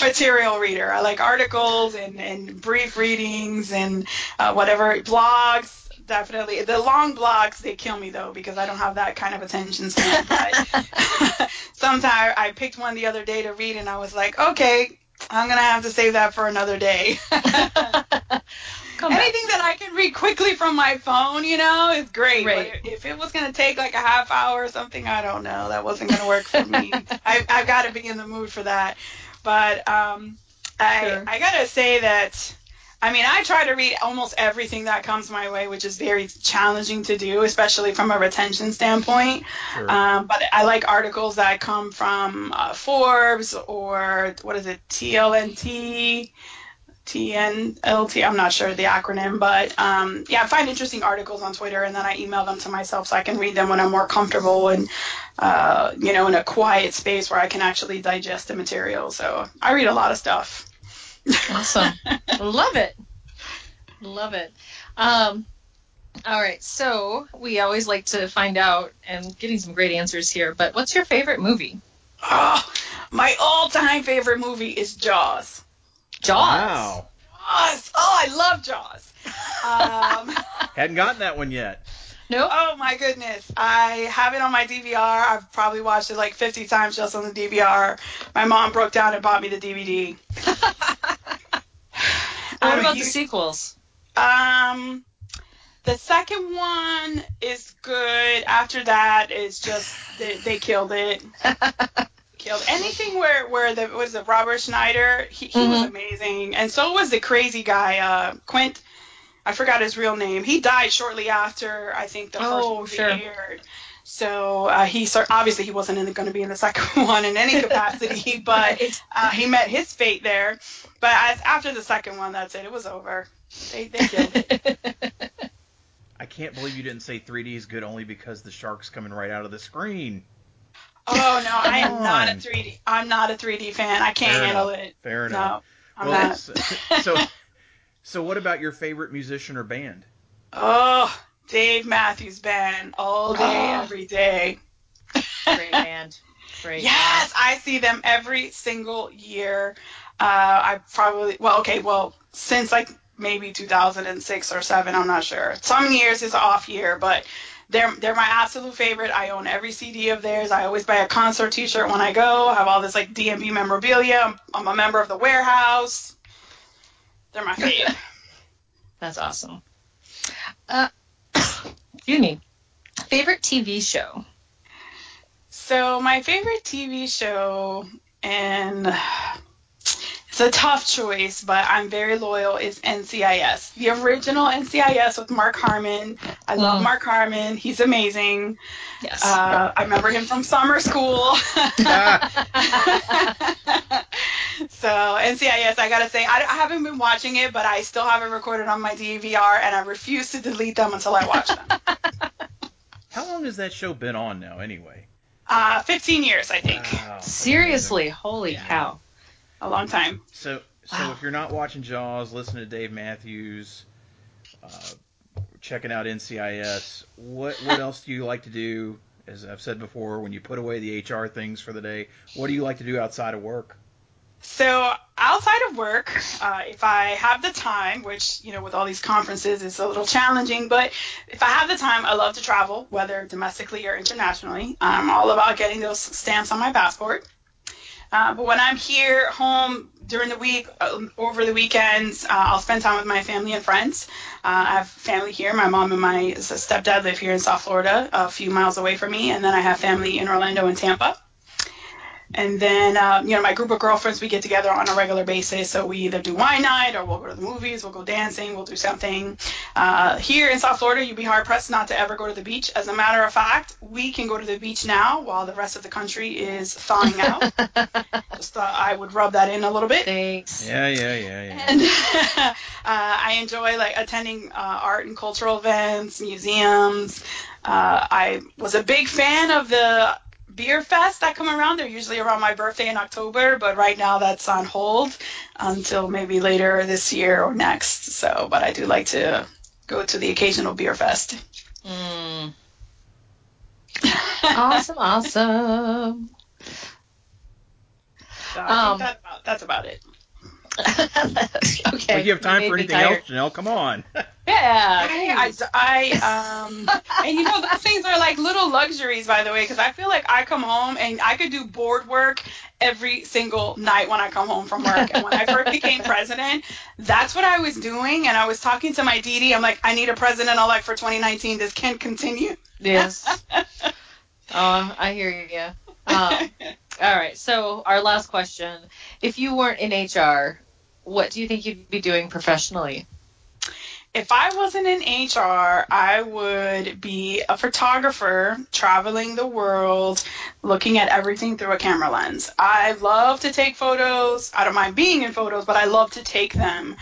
material 0.02 0.58
reader. 0.58 0.90
I 0.90 1.02
like 1.02 1.20
articles 1.20 1.94
and, 1.94 2.18
and 2.18 2.60
brief 2.60 2.96
readings 2.96 3.70
and 3.70 4.08
uh, 4.38 4.54
whatever 4.54 4.96
blogs 5.02 5.83
definitely. 6.06 6.62
The 6.62 6.78
long 6.78 7.16
blogs 7.16 7.58
they 7.58 7.76
kill 7.76 7.96
me 7.96 8.10
though 8.10 8.32
because 8.32 8.58
I 8.58 8.66
don't 8.66 8.78
have 8.78 8.96
that 8.96 9.16
kind 9.16 9.34
of 9.34 9.42
attention 9.42 9.90
span. 9.90 10.24
But 10.28 11.50
sometimes 11.72 12.34
I 12.36 12.52
picked 12.54 12.78
one 12.78 12.94
the 12.94 13.06
other 13.06 13.24
day 13.24 13.42
to 13.42 13.52
read 13.52 13.76
and 13.76 13.88
I 13.88 13.98
was 13.98 14.14
like, 14.14 14.38
okay, 14.38 14.98
I'm 15.30 15.48
gonna 15.48 15.60
have 15.60 15.82
to 15.84 15.90
save 15.90 16.14
that 16.14 16.34
for 16.34 16.46
another 16.46 16.78
day. 16.78 17.18
Anything 19.02 19.48
that 19.48 19.60
I 19.62 19.76
can 19.78 19.94
read 19.94 20.14
quickly 20.14 20.54
from 20.54 20.76
my 20.76 20.96
phone, 20.96 21.44
you 21.44 21.58
know, 21.58 21.92
is 21.92 22.08
great. 22.10 22.46
Right. 22.46 22.80
But 22.82 22.92
if 22.92 23.04
it 23.04 23.18
was 23.18 23.32
gonna 23.32 23.52
take 23.52 23.76
like 23.76 23.94
a 23.94 23.98
half 23.98 24.30
hour 24.30 24.64
or 24.64 24.68
something, 24.68 25.06
I 25.06 25.20
don't 25.20 25.42
know. 25.42 25.68
That 25.68 25.84
wasn't 25.84 26.10
gonna 26.10 26.26
work 26.26 26.44
for 26.44 26.64
me. 26.64 26.92
I, 27.26 27.44
I've 27.48 27.66
got 27.66 27.84
to 27.86 27.92
be 27.92 28.06
in 28.06 28.16
the 28.16 28.26
mood 28.26 28.50
for 28.50 28.62
that. 28.62 28.96
But 29.42 29.86
um, 29.88 30.38
I 30.80 31.08
sure. 31.08 31.24
I 31.26 31.38
gotta 31.38 31.66
say 31.66 32.00
that 32.00 32.56
I 33.04 33.12
mean, 33.12 33.26
I 33.28 33.42
try 33.42 33.66
to 33.66 33.74
read 33.74 33.96
almost 34.00 34.32
everything 34.38 34.84
that 34.84 35.02
comes 35.02 35.30
my 35.30 35.50
way, 35.50 35.68
which 35.68 35.84
is 35.84 35.98
very 35.98 36.26
challenging 36.26 37.02
to 37.02 37.18
do, 37.18 37.42
especially 37.42 37.92
from 37.92 38.10
a 38.10 38.18
retention 38.18 38.72
standpoint. 38.72 39.44
Sure. 39.74 39.90
Um, 39.90 40.26
but 40.26 40.42
I 40.50 40.64
like 40.64 40.88
articles 40.88 41.36
that 41.36 41.60
come 41.60 41.92
from 41.92 42.50
uh, 42.56 42.72
Forbes 42.72 43.52
or 43.52 44.34
what 44.40 44.56
is 44.56 44.66
it, 44.66 44.80
TLNT, 44.88 46.32
TNLT. 47.04 48.26
I'm 48.26 48.36
not 48.38 48.54
sure 48.54 48.72
the 48.72 48.84
acronym, 48.84 49.38
but 49.38 49.78
um, 49.78 50.24
yeah, 50.30 50.42
I 50.42 50.46
find 50.46 50.70
interesting 50.70 51.02
articles 51.02 51.42
on 51.42 51.52
Twitter, 51.52 51.82
and 51.82 51.94
then 51.94 52.06
I 52.06 52.16
email 52.16 52.46
them 52.46 52.58
to 52.60 52.70
myself 52.70 53.08
so 53.08 53.16
I 53.16 53.22
can 53.22 53.36
read 53.36 53.54
them 53.54 53.68
when 53.68 53.80
I'm 53.80 53.90
more 53.90 54.06
comfortable 54.06 54.70
and 54.70 54.88
uh, 55.38 55.92
you 55.98 56.14
know 56.14 56.26
in 56.26 56.34
a 56.34 56.42
quiet 56.42 56.94
space 56.94 57.30
where 57.30 57.38
I 57.38 57.48
can 57.48 57.60
actually 57.60 58.00
digest 58.00 58.48
the 58.48 58.56
material. 58.56 59.10
So 59.10 59.46
I 59.60 59.74
read 59.74 59.88
a 59.88 59.92
lot 59.92 60.10
of 60.10 60.16
stuff. 60.16 60.70
Awesome. 61.50 61.92
Love 62.40 62.76
it. 62.76 62.96
Love 64.00 64.34
it. 64.34 64.52
Um, 64.96 65.46
all 66.26 66.40
right. 66.40 66.62
So 66.62 67.26
we 67.38 67.60
always 67.60 67.88
like 67.88 68.06
to 68.06 68.28
find 68.28 68.56
out 68.56 68.92
and 69.08 69.36
getting 69.38 69.58
some 69.58 69.74
great 69.74 69.92
answers 69.92 70.30
here. 70.30 70.54
But 70.54 70.74
what's 70.74 70.94
your 70.94 71.04
favorite 71.04 71.40
movie? 71.40 71.78
Oh, 72.22 72.64
my 73.10 73.34
all-time 73.40 74.02
favorite 74.02 74.38
movie 74.38 74.70
is 74.70 74.94
Jaws. 74.96 75.62
Jaws. 76.22 76.36
Wow. 76.36 77.08
Jaws. 77.48 77.90
Oh, 77.94 78.18
I 78.26 78.34
love 78.34 78.62
Jaws. 78.62 79.12
Um, 79.64 80.30
Hadn't 80.76 80.94
gotten 80.94 81.20
that 81.20 81.38
one 81.38 81.50
yet. 81.50 81.86
Nope. 82.30 82.50
Oh 82.52 82.76
my 82.76 82.96
goodness. 82.96 83.52
I 83.56 84.08
have 84.10 84.34
it 84.34 84.40
on 84.40 84.50
my 84.50 84.66
DVR. 84.66 84.96
I've 84.96 85.52
probably 85.52 85.80
watched 85.80 86.10
it 86.10 86.16
like 86.16 86.34
50 86.34 86.66
times 86.66 86.96
just 86.96 87.14
on 87.14 87.24
the 87.24 87.30
DVR. 87.30 87.98
My 88.34 88.44
mom 88.44 88.72
broke 88.72 88.92
down 88.92 89.14
and 89.14 89.22
bought 89.22 89.42
me 89.42 89.48
the 89.48 89.58
DVD. 89.58 90.16
what 92.60 92.78
about 92.78 92.94
the 92.94 93.02
sequels? 93.02 93.76
Um, 94.16 95.04
the 95.84 95.98
second 95.98 96.54
one 96.54 97.22
is 97.42 97.74
good. 97.82 98.44
After 98.44 98.82
that, 98.84 99.28
it's 99.30 99.60
just 99.60 99.94
they, 100.18 100.36
they 100.38 100.58
killed 100.58 100.92
it. 100.92 101.22
killed 102.38 102.64
anything 102.68 103.18
where 103.18 103.48
where 103.48 103.74
the 103.74 103.88
was 103.88 104.14
it 104.14 104.26
Robert 104.26 104.60
Schneider? 104.60 105.26
He, 105.30 105.46
he 105.46 105.58
mm-hmm. 105.58 105.70
was 105.70 105.82
amazing, 105.82 106.56
and 106.56 106.70
so 106.70 106.92
was 106.92 107.10
the 107.10 107.20
crazy 107.20 107.62
guy 107.62 107.98
uh, 107.98 108.34
Quint. 108.46 108.80
I 109.46 109.52
forgot 109.52 109.82
his 109.82 109.96
real 109.96 110.16
name. 110.16 110.44
He 110.44 110.60
died 110.60 110.92
shortly 110.92 111.28
after 111.28 111.92
I 111.94 112.06
think 112.06 112.32
the 112.32 112.38
first 112.38 112.50
oh, 112.52 112.80
movie 112.80 112.96
sure. 112.96 113.10
aired. 113.10 113.60
So 114.04 114.66
uh, 114.66 114.84
he 114.84 115.08
obviously 115.30 115.64
he 115.64 115.70
wasn't 115.70 115.98
going 116.14 116.26
to 116.26 116.32
be 116.32 116.42
in 116.42 116.50
the 116.50 116.56
second 116.56 117.06
one 117.06 117.24
in 117.24 117.36
any 117.36 117.60
capacity, 117.60 118.38
but 118.44 118.80
uh, 119.14 119.30
he 119.30 119.46
met 119.46 119.68
his 119.68 119.92
fate 119.92 120.22
there. 120.22 120.58
But 121.00 121.12
as, 121.12 121.40
after 121.42 121.72
the 121.72 121.82
second 121.82 122.18
one, 122.18 122.32
that's 122.32 122.54
it. 122.54 122.64
It 122.64 122.72
was 122.72 122.86
over. 122.86 123.26
They, 123.72 123.88
they 123.88 124.06
killed. 124.06 124.44
I 126.20 126.26
can't 126.26 126.54
believe 126.54 126.76
you 126.76 126.82
didn't 126.82 127.02
say 127.02 127.18
3D 127.18 127.54
is 127.54 127.66
good 127.66 127.82
only 127.82 128.04
because 128.04 128.42
the 128.42 128.50
shark's 128.50 128.88
coming 128.88 129.12
right 129.12 129.30
out 129.30 129.44
of 129.44 129.50
the 129.50 129.58
screen. 129.58 130.24
Oh 131.06 131.42
no, 131.44 131.70
I 131.70 131.78
am 131.80 132.02
not 132.02 132.28
a 132.28 132.32
3D. 132.32 132.78
I'm 132.86 133.08
not 133.08 133.30
a 133.30 133.34
3D 133.34 133.72
fan. 133.72 134.00
I 134.00 134.12
can't 134.12 134.32
Fair 134.32 134.44
handle 134.44 134.68
enough. 134.68 134.80
it. 134.80 134.96
Fair 135.02 135.26
enough. 135.26 135.62
No, 135.98 136.02
I'm 136.02 136.08
well, 136.08 136.28
not. 136.28 136.38
so, 136.38 136.54
so 137.00 137.16
what 138.22 138.36
about 138.36 138.60
your 138.60 138.70
favorite 138.70 139.12
musician 139.12 139.56
or 139.56 139.64
band? 139.64 140.04
Oh, 140.52 141.12
Dave 141.48 141.86
Matthews 141.86 142.38
Band 142.38 142.94
all 142.98 143.32
day, 143.32 143.40
oh. 143.42 143.82
every 143.82 144.04
day. 144.04 144.58
Great 145.46 145.72
band. 145.72 146.18
Great. 146.62 146.82
yes, 146.82 147.32
band. 147.32 147.32
I 147.34 147.58
see 147.58 147.78
them 147.78 148.02
every 148.04 148.50
single 148.50 149.10
year. 149.10 149.74
Uh, 150.20 150.22
I 150.22 150.80
probably 150.92 151.38
well, 151.40 151.60
okay, 151.60 151.78
well, 151.78 152.14
since 152.32 152.70
like 152.70 152.90
maybe 153.16 153.52
2006 153.52 154.52
or 154.52 154.60
seven, 154.60 154.94
I'm 154.94 155.06
not 155.06 155.24
sure. 155.24 155.54
Some 155.62 155.90
years 155.90 156.22
is 156.22 156.34
off 156.34 156.68
year, 156.68 156.98
but 156.98 157.24
they're 157.70 157.90
they're 157.96 158.14
my 158.14 158.28
absolute 158.28 158.74
favorite. 158.74 159.10
I 159.12 159.30
own 159.30 159.46
every 159.46 159.72
CD 159.72 160.10
of 160.10 160.20
theirs. 160.20 160.50
I 160.50 160.66
always 160.66 160.84
buy 160.84 160.96
a 160.96 161.08
concert 161.08 161.52
T-shirt 161.52 161.90
when 161.90 162.02
I 162.02 162.12
go. 162.12 162.48
I 162.48 162.54
have 162.54 162.68
all 162.68 162.82
this 162.82 162.94
like 162.94 163.14
DMB 163.14 163.50
memorabilia. 163.50 164.20
I'm, 164.22 164.38
I'm 164.52 164.68
a 164.68 164.76
member 164.76 165.00
of 165.00 165.08
the 165.08 165.16
warehouse. 165.16 166.14
They're 167.34 167.44
my 167.44 167.54
favorite. 167.54 167.96
That's 169.00 169.18
awesome. 169.18 169.60
Uh, 170.68 170.88
excuse 171.34 172.20
me. 172.20 172.40
Favorite 173.08 173.42
TV 173.42 173.82
show? 173.82 174.24
So 175.50 176.00
my 176.00 176.22
favorite 176.22 176.62
TV 176.62 177.08
show, 177.08 177.86
and 178.22 178.86
it's 179.80 180.40
a 180.40 180.52
tough 180.52 180.86
choice, 180.86 181.42
but 181.42 181.66
I'm 181.68 181.90
very 181.90 182.18
loyal, 182.18 182.56
is 182.56 182.78
NCIS. 182.78 183.74
The 183.74 183.90
original 183.90 184.46
NCIS 184.46 185.18
with 185.18 185.32
Mark 185.32 185.56
Harmon. 185.56 186.18
I 186.46 186.54
love 186.54 186.80
mm. 186.80 186.84
Mark 186.84 187.02
Harmon. 187.02 187.56
He's 187.56 187.80
amazing. 187.80 188.58
Yes. 189.02 189.24
Uh, 189.24 189.72
I 189.76 189.82
remember 189.82 190.10
him 190.10 190.24
from 190.24 190.44
summer 190.44 190.78
school. 190.78 191.32
so 194.68 194.88
NCIS, 194.88 195.78
I 195.78 195.88
gotta 195.88 196.08
say, 196.08 196.24
I, 196.24 196.38
I, 196.38 196.54
haven't 196.56 196.82
been 196.82 196.98
watching 196.98 197.36
it, 197.36 197.52
but 197.52 197.66
I 197.66 197.82
still 197.82 198.04
have 198.04 198.22
it 198.22 198.26
recorded 198.26 198.66
on 198.66 198.80
my 198.80 198.94
DVR, 198.94 199.60
and 199.62 199.74
I 199.74 199.80
refuse 199.80 200.32
to 200.32 200.40
delete 200.40 200.76
them 200.76 200.92
until 200.92 201.14
I 201.14 201.26
watch 201.26 201.48
them. 201.48 201.80
How 203.10 203.26
long 203.26 203.44
has 203.44 203.56
that 203.56 203.72
show 203.72 203.94
been 203.94 204.16
on 204.16 204.40
now, 204.40 204.58
anyway? 204.58 205.06
Uh, 205.48 205.82
15 205.82 206.24
years, 206.24 206.50
I 206.50 206.60
think. 206.60 206.84
Wow, 206.92 207.20
Seriously, 207.20 208.08
holy 208.08 208.52
yeah. 208.52 208.66
cow. 208.66 209.00
A 209.60 209.68
long 209.68 209.86
time. 209.86 210.20
So, 210.32 210.60
so 210.84 210.96
wow. 210.96 211.12
if 211.12 211.22
you're 211.22 211.30
not 211.30 211.52
watching 211.52 211.82
Jaws, 211.82 212.32
listen 212.32 212.56
to 212.56 212.66
Dave 212.66 212.92
Matthews, 212.92 213.86
uh, 214.62 214.68
checking 215.60 215.92
out 215.92 216.06
NCIS. 216.06 217.04
What 217.16 217.54
what 217.64 217.78
else 217.78 218.02
do 218.04 218.12
you 218.12 218.24
like 218.24 218.42
to 218.42 218.50
do? 218.50 218.98
As 219.26 219.46
I've 219.46 219.62
said 219.62 219.78
before, 219.78 220.20
when 220.20 220.32
you 220.34 220.40
put 220.40 220.58
away 220.58 220.80
the 220.80 221.00
HR 221.00 221.28
things 221.28 221.60
for 221.60 221.72
the 221.72 221.80
day, 221.80 222.08
what 222.34 222.48
do 222.48 222.52
you 222.52 222.62
like 222.62 222.78
to 222.78 222.84
do 222.84 222.98
outside 222.98 223.32
of 223.32 223.42
work? 223.42 223.78
So 224.46 224.92
outside 225.16 225.62
of 225.70 225.76
work, 225.76 226.12
uh, 226.40 226.62
if 226.68 226.84
I 226.84 227.06
have 227.16 227.42
the 227.42 227.50
time, 227.50 228.02
which 228.02 228.40
you 228.44 228.52
know 228.52 228.62
with 228.62 228.74
all 228.74 228.84
these 228.84 229.00
conferences 229.00 229.62
is 229.62 229.78
a 229.78 229.88
little 229.88 230.04
challenging, 230.06 230.68
but 230.68 230.92
if 231.26 231.42
I 231.42 231.46
have 231.46 231.68
the 231.68 231.76
time, 231.76 232.04
I 232.04 232.14
love 232.14 232.34
to 232.34 232.42
travel, 232.42 232.86
whether 232.90 233.24
domestically 233.24 233.86
or 233.86 233.96
internationally. 233.96 234.76
I'm 234.80 235.10
all 235.10 235.30
about 235.30 235.56
getting 235.56 235.80
those 235.80 235.98
stamps 235.98 236.52
on 236.52 236.60
my 236.60 236.72
passport. 236.72 237.26
Uh, 238.12 238.34
but 238.34 238.44
when 238.46 238.60
I'm 238.60 238.76
here 238.76 239.28
home 239.30 239.90
during 240.06 240.28
the 240.28 240.38
week, 240.38 240.68
uh, 240.80 241.00
over 241.18 241.44
the 241.44 241.54
weekends, 241.54 242.24
uh, 242.24 242.28
I'll 242.30 242.60
spend 242.60 242.82
time 242.82 242.98
with 242.98 243.06
my 243.06 243.22
family 243.22 243.54
and 243.54 243.64
friends. 243.64 244.06
Uh, 244.44 244.64
I 244.68 244.72
have 244.76 244.88
family 244.88 245.32
here. 245.32 245.52
My 245.54 245.68
mom 245.68 245.90
and 245.90 246.00
my 246.00 246.34
stepdad 246.36 247.02
live 247.02 247.18
here 247.18 247.32
in 247.32 247.40
South 247.40 247.62
Florida, 247.62 248.08
a 248.12 248.30
few 248.30 248.50
miles 248.50 248.78
away 248.78 248.96
from 248.96 249.10
me, 249.10 249.30
and 249.30 249.42
then 249.42 249.54
I 249.54 249.60
have 249.62 249.80
family 249.80 250.18
in 250.18 250.28
Orlando 250.28 250.66
and 250.66 250.76
Tampa. 250.76 251.18
And 252.34 252.58
then, 252.58 252.96
uh, 252.96 253.22
you 253.24 253.30
know, 253.30 253.42
my 253.42 253.52
group 253.52 253.70
of 253.70 253.78
girlfriends, 253.78 254.20
we 254.20 254.28
get 254.28 254.42
together 254.42 254.70
on 254.70 254.88
a 254.88 254.94
regular 254.94 255.24
basis. 255.24 255.70
So 255.70 255.86
we 255.86 255.98
either 255.98 256.20
do 256.20 256.34
wine 256.34 256.62
night 256.62 256.96
or 256.96 257.04
we'll 257.04 257.18
go 257.18 257.28
to 257.28 257.34
the 257.34 257.42
movies, 257.42 257.84
we'll 257.84 257.92
go 257.92 258.04
dancing, 258.04 258.56
we'll 258.56 258.64
do 258.64 258.76
something. 258.76 259.38
Uh, 259.76 260.18
here 260.18 260.48
in 260.50 260.58
South 260.58 260.78
Florida, 260.78 261.04
you'd 261.04 261.16
be 261.16 261.24
hard 261.24 261.44
pressed 261.44 261.70
not 261.70 261.88
to 261.88 261.98
ever 261.98 262.16
go 262.16 262.26
to 262.26 262.34
the 262.34 262.42
beach. 262.42 262.72
As 262.74 262.88
a 262.88 262.94
matter 262.94 263.22
of 263.22 263.32
fact, 263.32 263.76
we 263.80 264.12
can 264.12 264.26
go 264.26 264.38
to 264.38 264.44
the 264.44 264.58
beach 264.58 264.84
now 264.84 265.22
while 265.22 265.46
the 265.46 265.54
rest 265.54 265.76
of 265.76 265.82
the 265.82 265.88
country 265.88 266.38
is 266.38 266.74
thawing 266.74 267.20
out. 267.20 267.40
Just 268.36 268.54
thought 268.54 268.74
I 268.76 268.96
would 268.96 269.12
rub 269.12 269.34
that 269.34 269.48
in 269.48 269.64
a 269.64 269.70
little 269.70 269.88
bit. 269.88 270.04
Thanks. 270.04 270.66
Yeah, 270.66 270.88
yeah, 270.88 271.14
yeah, 271.14 271.44
yeah. 271.44 271.66
And 271.68 271.80
uh, 272.36 272.54
I 272.84 273.38
enjoy 273.40 273.78
like 273.78 273.94
attending 273.96 274.50
uh, 274.52 274.80
art 274.82 275.06
and 275.06 275.16
cultural 275.16 275.58
events, 275.58 276.20
museums. 276.20 277.22
Uh, 277.64 278.06
I 278.10 278.42
was 278.58 278.74
a 278.74 278.82
big 278.82 279.08
fan 279.08 279.50
of 279.50 279.70
the 279.70 280.18
beer 280.54 280.82
fest 280.82 281.20
that 281.20 281.36
come 281.36 281.48
around. 281.48 281.78
They're 281.78 281.86
usually 281.88 282.18
around 282.20 282.40
my 282.40 282.54
birthday 282.54 282.88
in 282.88 282.96
October, 282.96 283.58
but 283.58 283.76
right 283.76 283.96
now 283.98 284.18
that's 284.18 284.48
on 284.48 284.64
hold 284.64 285.16
until 285.58 286.08
maybe 286.08 286.40
later 286.40 286.84
this 286.86 287.12
year 287.12 287.42
or 287.42 287.54
next. 287.54 288.12
So, 288.12 288.48
but 288.50 288.62
I 288.62 288.72
do 288.72 288.86
like 288.86 289.06
to 289.08 289.46
go 289.86 290.04
to 290.04 290.18
the 290.18 290.30
occasional 290.30 290.74
beer 290.74 290.94
fest. 290.94 291.34
Mm. 291.84 292.52
awesome, 294.56 294.98
awesome. 294.98 296.30
So 298.52 298.60
I 298.62 298.66
Um, 298.68 298.98
think 298.98 298.98
that 298.98 299.18
about, 299.20 299.44
that's 299.44 299.62
about 299.62 299.86
it. 299.86 300.00
okay. 301.94 302.14
Well, 302.14 302.24
you 302.24 302.32
have 302.32 302.40
time 302.40 302.62
made 302.62 302.68
for 302.68 302.74
anything 302.74 302.96
tired. 302.96 303.18
else, 303.18 303.28
Janelle? 303.28 303.52
Come 303.52 303.68
on. 303.68 304.04
Yeah. 304.46 305.08
I, 305.10 305.52
I, 305.72 306.12
I, 306.22 306.64
um, 306.66 306.90
and 307.24 307.36
you 307.36 307.44
know, 307.44 307.62
those 307.62 307.80
things 307.80 308.04
are 308.04 308.18
like 308.18 308.36
little 308.36 308.70
luxuries, 308.70 309.26
by 309.26 309.42
the 309.42 309.50
way, 309.50 309.62
because 309.62 309.78
I 309.78 309.92
feel 309.92 310.08
like 310.08 310.26
I 310.28 310.44
come 310.44 310.62
home 310.62 310.98
and 310.98 311.18
I 311.22 311.36
could 311.36 311.50
do 311.50 311.64
board 311.64 312.06
work 312.06 312.42
every 312.78 313.24
single 313.24 313.74
night 313.78 314.10
when 314.10 314.20
I 314.20 314.28
come 314.28 314.48
home 314.48 314.66
from 314.66 314.84
work. 314.84 315.10
And 315.14 315.24
when 315.24 315.32
I 315.32 315.46
first 315.46 315.72
became 315.72 316.02
president, 316.04 316.64
that's 316.98 317.34
what 317.34 317.44
I 317.44 317.60
was 317.60 317.76
doing. 317.76 318.28
And 318.28 318.36
I 318.36 318.46
was 318.46 318.60
talking 318.60 318.92
to 318.94 319.02
my 319.02 319.18
DD. 319.18 319.54
I'm 319.54 319.62
like, 319.62 319.80
I 319.82 319.94
need 319.94 320.10
a 320.10 320.14
president 320.14 320.58
elect 320.58 320.84
for 320.84 320.94
2019. 320.94 321.56
This 321.56 321.72
can't 321.72 321.98
continue. 321.98 322.54
Yes. 322.78 323.42
Oh, 324.52 324.94
I 324.98 325.14
hear 325.14 325.30
you. 325.30 325.46
Yeah. 325.50 325.72
Um, 326.06 326.50
all 327.00 327.16
right. 327.16 327.36
So 327.36 327.82
our 327.84 328.00
last 328.00 328.28
question: 328.28 328.80
If 329.20 329.38
you 329.38 329.56
weren't 329.56 329.80
in 329.80 329.90
HR, 329.90 330.60
what 331.02 331.30
do 331.30 331.40
you 331.40 331.48
think 331.48 331.66
you'd 331.66 331.90
be 331.90 332.00
doing 332.00 332.28
professionally? 332.28 333.06
if 334.14 334.30
I 334.30 334.54
wasn't 334.54 334.86
in 334.86 335.26
HR, 335.26 335.84
I 335.90 336.22
would 336.22 337.00
be 337.00 337.42
a 337.48 337.58
photographer 337.58 338.56
traveling 338.70 339.34
the 339.34 339.46
world, 339.46 340.22
looking 340.62 340.98
at 340.98 341.08
everything 341.08 341.58
through 341.58 341.72
a 341.72 341.78
camera 341.78 342.10
lens. 342.10 342.48
I 342.56 342.92
love 342.92 343.40
to 343.40 343.52
take 343.52 343.74
photos. 343.74 344.52
I 344.54 344.64
don't 344.64 344.74
mind 344.74 344.94
being 344.94 345.22
in 345.22 345.32
photos, 345.32 345.64
but 345.64 345.74
I 345.74 345.86
love 345.86 346.12
to 346.12 346.22
take 346.22 346.52
them. 346.52 346.96